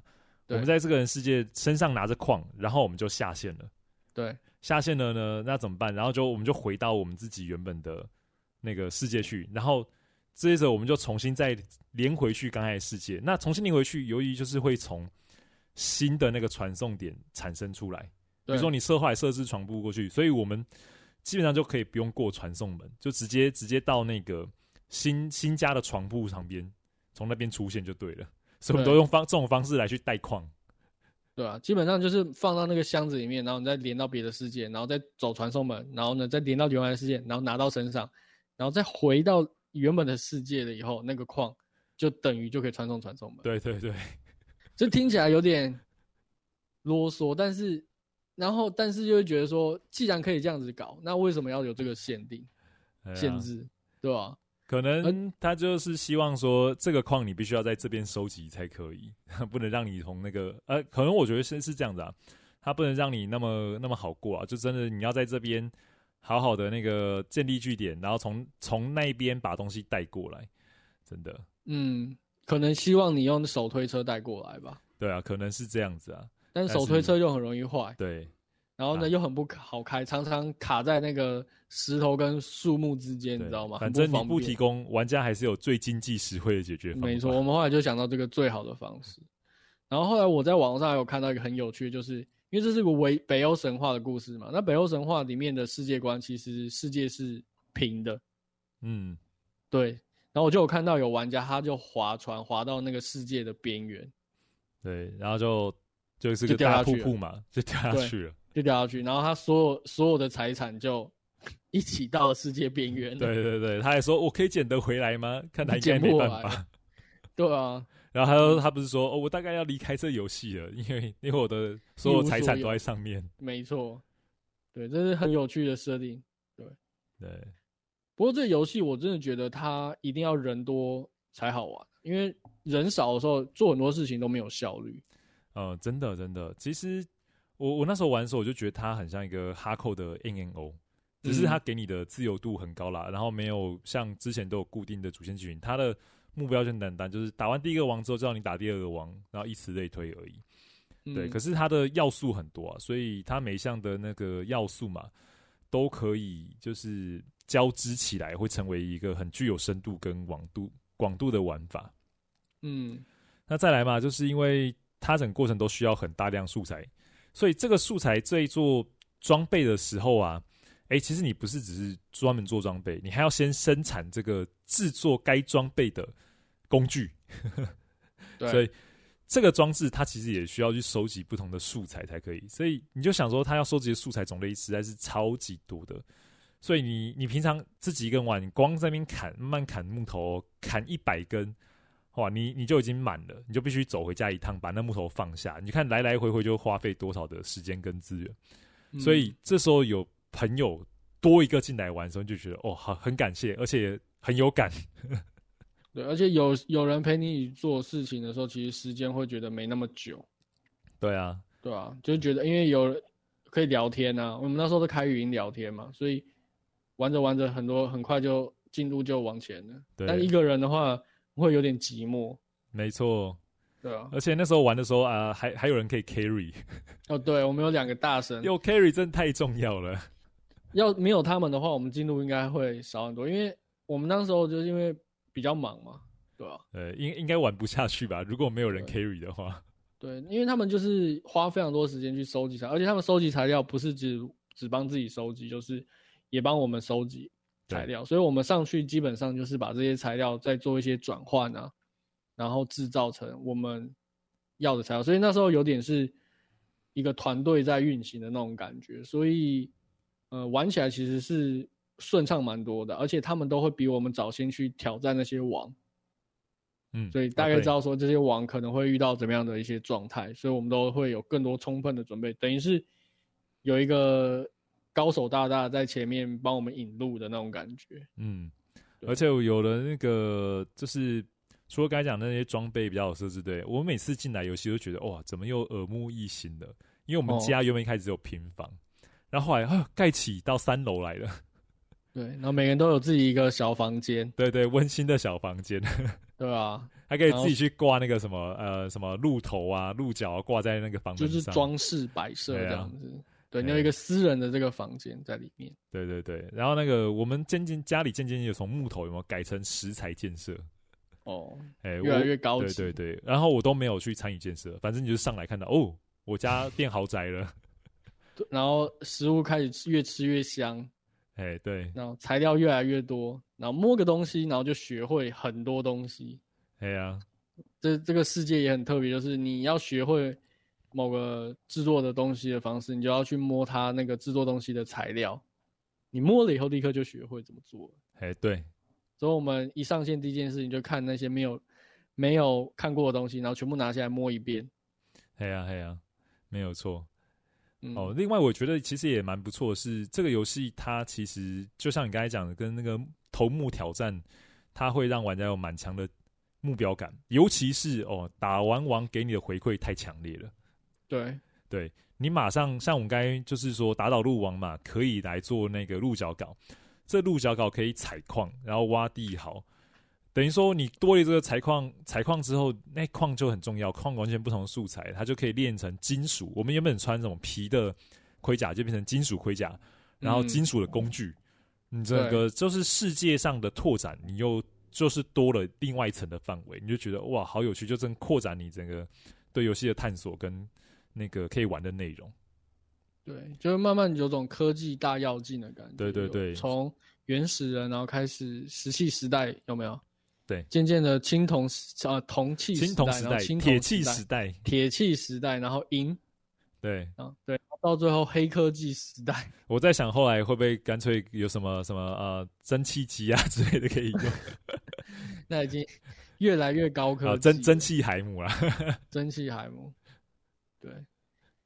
[0.48, 3.68] 我们在这个人世界身上拿着矿，然后我们就下线了。
[4.12, 5.94] 对，下线了呢，那怎么办？
[5.94, 8.08] 然后就我们就回到我们自己原本的
[8.60, 9.86] 那个世界去，然后。
[10.36, 11.56] 接着我们就重新再
[11.92, 13.18] 连回去刚才的世界。
[13.24, 15.08] 那重新连回去，由于就是会从
[15.76, 18.02] 新的那个传送点产生出来。
[18.44, 20.62] 比如说你设坏设置床铺过去，所以我们
[21.22, 24.46] 基本上就可以不用过传送门，就直接直接到那个
[24.90, 26.70] 新新家的床铺旁边，
[27.14, 28.28] 从那边出现就对了。
[28.66, 30.48] 所以我们都用方这种方式来去带矿。
[31.34, 38.10] 对啊，基本上就是放到那个箱子里面，然后你再连到别的世界，然后再走传送门，然后呢再连到原来的世界，然后拿到身上，
[38.56, 39.46] 然后再回到。
[39.72, 41.54] 原本的世界了以后，那个矿
[41.98, 43.42] 就等于就可以传送传送门。
[43.42, 43.92] 对对对，
[44.74, 45.78] 这听起来有点
[46.84, 47.84] 啰嗦，但是
[48.36, 52.42] 然后但是就会觉得说，既然可以这样子搞，那为什么要有这个限定、
[53.02, 53.68] 哎、限制，
[54.00, 54.34] 对吧？
[54.66, 59.12] 可能他就是希望说，这个矿你必须要在这边收集才可以，
[59.50, 62.12] 不能让你从那个呃，可能我觉得是是这样子啊，
[62.60, 65.70] 他不能让你那么那么好过啊，就真的你要在这边。
[66.18, 70.44] 好好的那个建立据点，然后从从那边把东西带过来，
[71.04, 74.82] 真的，嗯，可能希望你用手推车带过来吧。
[74.98, 76.28] 对啊，可能是这样子啊。
[76.52, 77.94] 但是手推车就很容易坏。
[77.96, 78.28] 对，
[78.76, 83.78] 然后呢、啊、又很不好开，常常卡在那个石头跟树木之间，你知道吗？
[83.78, 87.06] 反正你不提供，玩家还是有最经济实惠的解决方法。
[87.06, 89.20] 没错，我们后来就想到这个最好的方式。
[89.88, 92.18] 然后后来我在网上还有看到一个很有趣，就是
[92.50, 94.50] 因为这是个北北欧神话的故事嘛。
[94.52, 98.20] 那北欧神话里面的世界观，其实世界是平的。
[98.82, 99.16] 嗯，
[99.70, 99.98] 对。
[100.32, 104.06] 然后我就有看到有玩家，他就划船划到那个世界的边缘。
[104.82, 105.74] 对，然后就
[106.18, 108.34] 就是个大瀑布嘛，就掉下去了。
[108.56, 111.12] 就掉下去，然后他所有所有的财产就
[111.72, 113.16] 一起到了世界边缘。
[113.18, 116.66] 对对对，他还说：“我可以捡得回来吗？” 看他应该没办法。
[117.34, 124.00] 对啊， 然后他说：“他不是说哦，我大概要离开这游戏了，因为因为我的所有财产都在上面。”没错，
[124.72, 126.22] 对，这是很有趣的设定。
[126.56, 126.66] 对
[127.20, 127.28] 对，
[128.14, 134.98] 不过这游戏我真的觉得它一定要人多才好玩，因为人少的时候做很多事情都没有效率。
[135.52, 137.06] 嗯，真的真的，其实。
[137.58, 140.74] 我我那时候玩的时候，我就觉得它很像一个哈扣的 N N O，
[141.22, 145.96] 只是它给你的自由度很高啦，然后没有像之前都有固定的主线剧情，它的
[146.34, 150.40] 目标就很简单，就是打完第一个王之后，就让你打第二个王，然后以此类推而已。
[151.14, 155.08] 对，可是它的要素很多啊，所以它每一项的那个要素嘛，
[155.70, 161.90] 都可以就是交织起来，会成为一个很具有深度跟广度广度的玩法。
[162.62, 163.04] 嗯，
[163.46, 166.84] 那再来嘛，就是因为它整个过程都需要很大量素材。
[167.36, 168.82] 所以这个素材在做
[169.20, 170.42] 装备的时候啊，
[170.84, 176.08] 哎、欸，其实你不是只是专门做装备，你还要先生产这个制作该装备的
[176.66, 177.10] 工具。
[178.38, 178.48] 对。
[178.50, 178.70] 所以
[179.26, 182.42] 这个装置它其实也需要去收集不同的素材才可以。
[182.48, 186.02] 所以你就想说，它要收集的素材种类实在是超级多的。
[186.62, 191.54] 所以你你平常自己一个人玩，你光在那边砍，慢慢砍木头，砍一百根。
[192.16, 195.60] 哇，你你就已经满了，你就必须走回家一趟，把那木头放下。
[195.62, 198.34] 你看来来回回就花费多少的时间跟资源，
[198.92, 200.82] 嗯，所以这时候有朋友
[201.20, 204.70] 多一个进来玩的时候，就觉得哦，好很感谢，而且很有感。
[205.92, 210.26] 对，而且有有人陪你做事情的时候，其实时间会觉得没那么久。
[210.98, 212.98] 对啊，对啊，就觉得因为有
[213.50, 216.24] 可以聊天啊，我们那时候都开语音聊天嘛，所以
[216.96, 219.74] 玩着玩着，很多很快就进度就往前了。
[219.96, 220.98] 但一个人的话。
[221.42, 222.36] 会有点寂寞，
[222.70, 223.36] 没错，
[223.82, 226.52] 对啊，而且那时候玩的时候啊，还还有人可以 carry，
[227.08, 229.98] 哦，对，我们有两个大神，有 carry 真的太重要了，
[230.72, 233.56] 要没有他们的话，我们进度应该会少很多，因为
[233.86, 234.94] 我们那时候就是因为
[235.32, 236.00] 比较忙嘛，
[236.36, 236.58] 对啊？
[236.72, 238.22] 呃，应应该玩不下去吧？
[238.22, 239.62] 如果没有人 carry 的话，
[239.98, 244.18] 对，对，因为他们就是花非常多时间去收集材，而且他们收集材料不是只
[244.54, 245.84] 只帮自己收集，就是
[246.30, 247.30] 也帮我们收集。
[247.68, 251.68] 材料，所以我们上去基本上就是把这些材料再做一些转换啊，
[252.36, 253.92] 然后制造成我们
[254.58, 255.02] 要的材料。
[255.02, 256.12] 所以那时候有点是
[256.92, 259.68] 一个团队在运行的那种感觉，所以
[260.28, 265.74] 呃玩起来其实是顺畅蛮多的，而且他们都会比我们早先去挑战那些网，
[266.92, 272.84] 嗯，所以大概知道说这些网可能会遇到怎么样的一些状态，所以我们都会有更多充分的准备，等于是
[273.62, 274.48] 有一个。
[274.96, 278.50] 高手大大在前面帮我们引路的那种感觉，嗯，
[279.06, 281.22] 而且有了那个，就是
[281.68, 286.74] 除了刚才讲的那些装备比较有设置，对，我每次进来游戏都觉得哇，怎么又耳目一新的？
[287.04, 288.72] 因为我们家原本一开始只有平房，哦、
[289.28, 291.30] 然后后来啊盖起到三楼来了，
[292.14, 295.78] 对，然后每个人都有自己一个小房间，对对，温馨的小房间，
[296.38, 303.12] 对啊，还可以自己去挂那个什么呃什么鹿头啊鹿角啊挂在那个房间上，就是装饰摆设这样子。
[303.48, 305.72] 对，你有一个私人的这个房间在里面。
[305.90, 310.58] 对对对，然后那个我们渐渐家里渐渐有从木头有没有改成石材建设？
[311.22, 312.74] 哦， 哎，越来越高级。
[312.74, 317.54] 对对对，然后我都没有去参与建设，反正你就上来看到哦，我家变豪宅了。
[318.50, 320.86] 然后食物开始越吃越香。
[321.36, 321.90] 哎，对。
[321.94, 326.38] 然后材料越来越多，然后摸个东西，然后就学会很多东西。
[326.80, 327.18] 哎呀，
[327.80, 330.36] 这这个世界也很特别，就是你要学会。
[330.96, 335.38] 某个制作的东西的方式，你就要去摸它那个制作东西的材料。
[336.08, 337.92] 你摸了以后，立刻就学会怎么做。
[338.14, 338.64] 哎，对。
[339.18, 341.60] 所以我们一上线第一件事情就看那些没有
[342.14, 344.66] 没有看过的东西，然后全部拿下来摸一遍。
[345.36, 345.98] 嘿呀嘿呀，
[346.48, 347.06] 没有错。
[347.82, 347.94] 嗯。
[347.94, 352.98] 哦，另外我觉得其实也蛮不错是，这个游戏它其实就像你刚才讲的，跟那个
[353.30, 354.18] 头目挑战，
[354.72, 356.08] 它会让玩家有蛮强的
[356.62, 360.50] 目标感，尤其是哦，打完王给你的回馈太强烈了。
[361.08, 361.38] 对，
[361.68, 366.54] 对你马上像我们刚才就是说打倒鹿王嘛，可以来做那个鹿角镐。
[367.06, 369.62] 这鹿角镐可以采矿，然后挖地壕，
[370.32, 376.52] 等于说你多了这个采矿，采矿之后那矿就很重要，矿完全不同的素材，它就可以炼成金属。
[376.56, 377.94] 我们原本穿这种皮的
[378.40, 379.78] 盔甲就变成金属盔甲，
[380.18, 381.32] 然后金属的工具，
[381.90, 389.06] 嗯、你这个就是世界上的拓展，你又就是多了另外一层的范围，你就觉得哇，好有趣，就真扩展你整个
[389.52, 390.68] 对游戏的探索跟
[391.16, 392.30] 那个可以玩的内容。
[393.24, 395.96] 对，就是慢慢有种科技大跃进的感觉。
[395.96, 396.94] 对对对，从
[397.24, 399.98] 原始人，然后开始石器时代，有没有？
[400.46, 401.68] 对，渐渐的青铜
[402.04, 406.16] 啊铜器时代，然后铁器时代，铁器时代，然后银，
[406.80, 409.50] 对，啊对，到最后黑科技时代。
[409.66, 414.22] 我在想，后来会不会干脆有什么什么呃蒸汽机啊之类的可以用？
[415.48, 415.84] 那已经
[416.38, 418.56] 越来越高科技，啊，蒸蒸汽海姆啦，
[419.10, 419.92] 蒸汽海姆，
[420.90, 421.04] 对。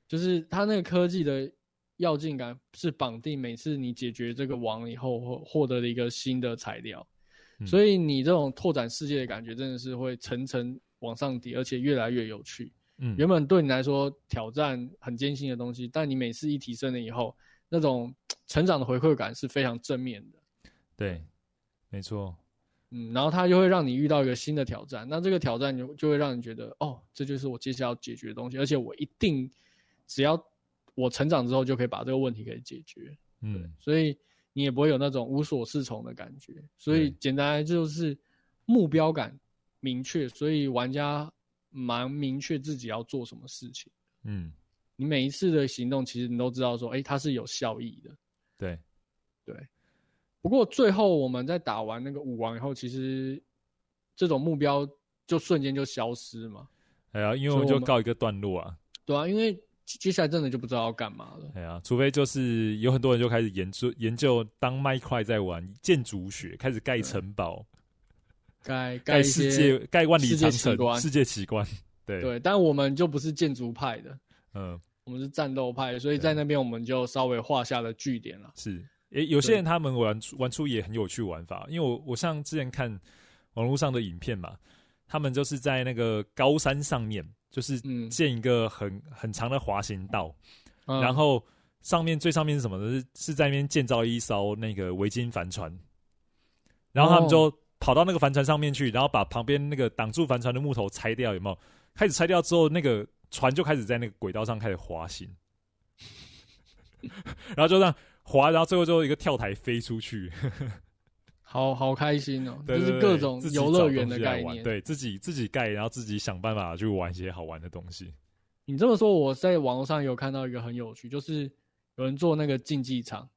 [0.08, 1.50] 就是它那个科技的
[1.98, 7.06] 要进感是绑定每次你解决这个网以后获获得了一个新的材料，
[7.60, 12.72] 嗯，所以你这种拓展世界的感觉真的是会层层往上叠，而且越来越有趣。
[12.98, 17.36] 嗯，原本对你来说挑战很艰辛的东西，但你每次一提升了以后，
[17.68, 18.12] 那种
[18.46, 20.38] 成长的回馈感是非常正面的。
[20.96, 21.24] 对，
[21.88, 22.34] 没错。
[22.90, 29.50] 嗯，然后它就会让你遇到一个新的挑战，那这个挑战就就会让你觉得，哦，这就是我接下来要解决的东西，而且我一定。
[30.12, 30.44] 只要
[30.96, 33.16] 我成长之后，就可以把这个问题给解决。
[33.42, 34.18] 嗯，所以
[34.52, 36.60] 你也不会有那种无所适从的感觉。
[36.76, 38.18] 所以简单来就是
[38.66, 39.38] 目标感
[39.78, 41.32] 明确，所以玩家
[41.70, 43.88] 蛮明确自己要做什么事情。
[44.24, 44.52] 嗯，
[44.96, 48.10] 你每一次的行动，其实你都知道说，哎、欸，它是有效益的。
[48.58, 48.76] 对，
[49.44, 49.54] 对。
[50.42, 53.42] 不过最后我们在打完那个武王以后，其实
[54.16, 54.88] 这种目标
[55.26, 56.68] 就瞬间就消失嘛。
[57.12, 58.76] 哎呀，因为我们就告一个段落啊。
[59.04, 59.58] 对啊，因为。
[59.98, 61.50] 接下来真的就不知道要干嘛了。
[61.56, 67.66] 哎呀，除非就是有很多人就开始研究研究，当麦块在玩建筑学，开始盖城堡，
[68.62, 71.66] 盖盖世界盖万里长城，世界奇观。
[72.06, 74.18] 对对，但我们就不是建筑派的，
[74.54, 78.52] 嗯，我们是战斗派，所以在那边我们就稍微画下了句点了。
[78.54, 82.90] 是，诶、欸，有些人他们玩玩出也很有趣玩法，因为我我像之前看
[83.54, 84.56] 网络上的影片嘛，
[85.06, 87.26] 他们就是在那个高山上面。
[87.50, 90.32] 就是建一个很、嗯、很长的滑行道，
[90.86, 91.44] 嗯，然后
[91.82, 93.00] 上面最上面是什么呢？
[93.00, 95.76] 是是在那边建造一艘那个维京帆船，
[96.92, 101.58] 然后他们就跑到那个帆船上面去，然后把旁边那个挡住帆船的木头拆掉，有没有？
[101.92, 105.28] 开始拆掉之后，那个船就开始在那个轨道上开始滑行，
[107.02, 107.92] 然后就这样
[108.30, 110.30] 滑，然后最后最后一个跳台飞出去。
[111.42, 112.62] 好好开心哦、喔！
[112.78, 118.14] 就是各种游乐园的概念，对自己自己盖，然后自己想办法去玩一些好玩的东西。
[118.66, 121.50] 你这么说，我在网络上有看到一个很有趣，就是
[121.96, 123.28] 有人做那个竞技场，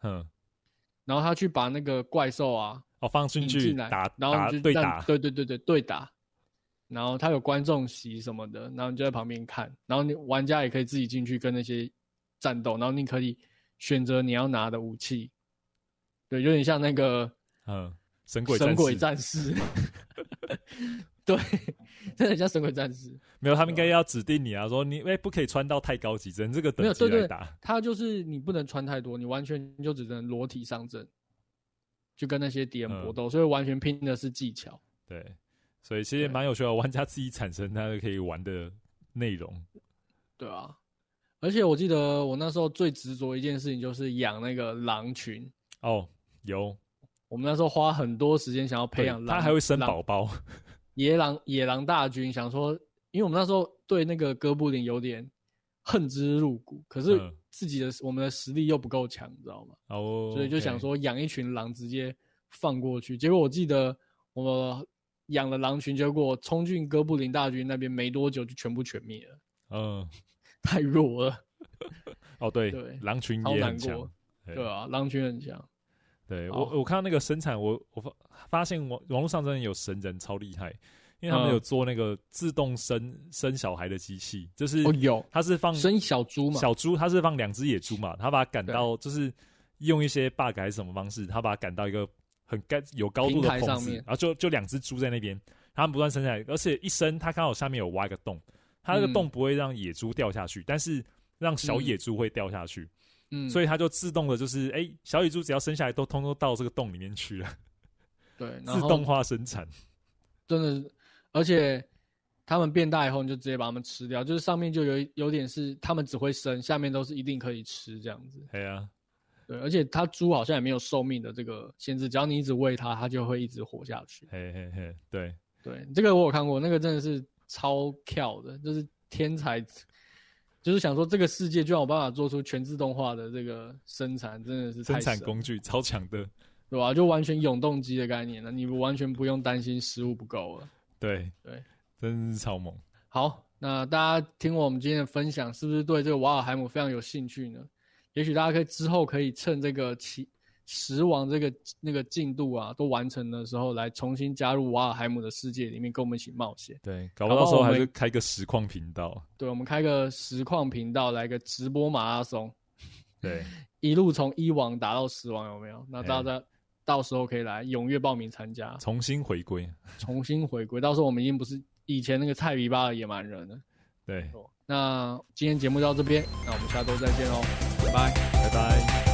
[0.00, 0.26] 嗯，
[1.04, 6.10] 然后他去把那个怪兽啊，哦放进去打，然后就对打，对对对对对打，
[6.88, 11.90] 然后他有观众席什么的，然后你就在旁边看，然后你玩家也可以自己进去跟那些
[12.38, 13.36] 战斗，然后你可以
[13.80, 15.28] 选择你要拿的武器，
[16.28, 17.28] 对，有点像那个。
[17.66, 17.92] 嗯，
[18.26, 19.54] 神鬼神鬼战士，
[21.24, 21.36] 对，
[22.16, 23.16] 真的像神鬼战士。
[23.38, 27.56] 没有，他们应该要指定你啊，说你哎、欸、不可以穿到太高级，只能这个等级来打。
[27.60, 31.06] 他就是你不能穿太多，你完全就只能裸体上阵，
[32.16, 34.80] 就跟那些敌人搏斗、嗯，所以完全拼的是技巧。
[35.06, 35.36] 对，
[35.82, 38.72] 所以其实蛮有趣的，玩家自己产生他可以玩的
[39.12, 39.64] 内容。
[40.36, 40.76] 对啊，
[41.40, 45.50] 而且我记得我那时候最执着一件事情就是养那个狼群。
[45.82, 46.06] 哦，
[46.42, 46.76] 有。
[47.28, 50.28] 我们那时候花很多时间想要培养狼，它还会生宝宝。
[50.94, 52.72] 野狼野狼大军想说，
[53.12, 55.28] 因为我们那时候对那个哥布林有点
[55.82, 57.18] 恨之入骨，可是
[57.48, 59.74] 自己的、嗯、我们的实力又不够强，你知道吗？
[59.88, 62.14] 哦，所以就想说养一群狼直接
[62.50, 63.16] 放过去。
[63.16, 63.96] 结果我记得
[64.32, 64.84] 我
[65.26, 69.38] 养了狼群，结果冲进哥布林大军那边没多久就全部全灭了。
[69.70, 70.08] 嗯，
[70.64, 71.44] 太弱了。
[72.38, 74.10] 哦，对对，狼群也很强。
[74.46, 75.62] 对啊，狼群很强。
[76.26, 78.12] 对我，我看到那个生产，我我发
[78.48, 80.70] 发现网网络上真的有神人超厉害，
[81.20, 89.32] 因为他们有做那个自动生生小孩的机器，就是哦有，它是放生小猪嘛，小猪它是放两只野猪嘛，他把它赶到，就是
[89.78, 92.08] 用一些 bug 还是什么方式，他把它赶到一个
[92.44, 95.38] 很高有高度的棚子，然后就就两只猪在那边，
[95.74, 98.40] 他们不断生下来，而且一生它刚好下面有挖一个洞，
[98.82, 101.04] 它那个洞不会让野猪掉下去，但是
[101.38, 102.88] 让小野猪会掉下去。
[103.32, 107.48] 嗯，所以它就自动的，就是哎、欸，小野猪只要生下来，都通通到这个洞里面去了。
[108.36, 109.68] 对， 自动化生产，
[110.48, 110.90] 真的，
[111.30, 111.80] 而且
[112.44, 118.40] 它们变大以后，你就直接把它们吃掉，就是上面就有有点是它们只会生，下面都是一定可以吃这样子。
[118.50, 118.88] 对啊，
[119.46, 124.26] 对，而且它猪好像也没有寿命的这个限制，只要你一直喂它，它就会一直活下去。
[124.28, 129.60] 嘿嘿嘿，对对，这个我有看过，那个真的是超跳的，就是天才。
[130.62, 136.28] 就是想说，这个世界居然有办法做出全自动化的这个生产，真的是生产工具超强的，
[136.68, 136.92] 对吧？
[136.92, 140.68] 就完全永动机的概念了，你完全不用担心食物不够了。
[140.98, 141.64] 对对，
[141.98, 142.74] 真是超猛。
[143.08, 147.66] 好，那大家听我们今天的分享，是不是对这个瓦尔海姆非常有兴趣呢？
[148.12, 150.28] 也许大家可以之后可以趁这个期。
[150.72, 156.78] 十王这个那个进度啊，都完成的时候，来重新加入瓦尔海姆的世界里面，跟我们一起冒险。
[156.80, 159.20] 对，搞不到时候还是开个实况频道。
[159.36, 162.48] 对，我们开个实况频道，来个直播马拉松。
[163.20, 163.44] 对，
[163.80, 165.84] 一路从一王打到十王，有没有？
[165.90, 166.40] 那大家
[166.84, 169.68] 到时候可以来踊跃报名参加，重新回归，
[169.98, 170.80] 重新回归。
[170.80, 173.60] 到时候我们已经不是以前那个菜逼巴的野蛮人了。
[174.06, 174.30] 对，
[174.66, 177.40] 那今天节目就到这边，那我们下周再见喽，
[177.84, 179.09] 拜拜，拜拜。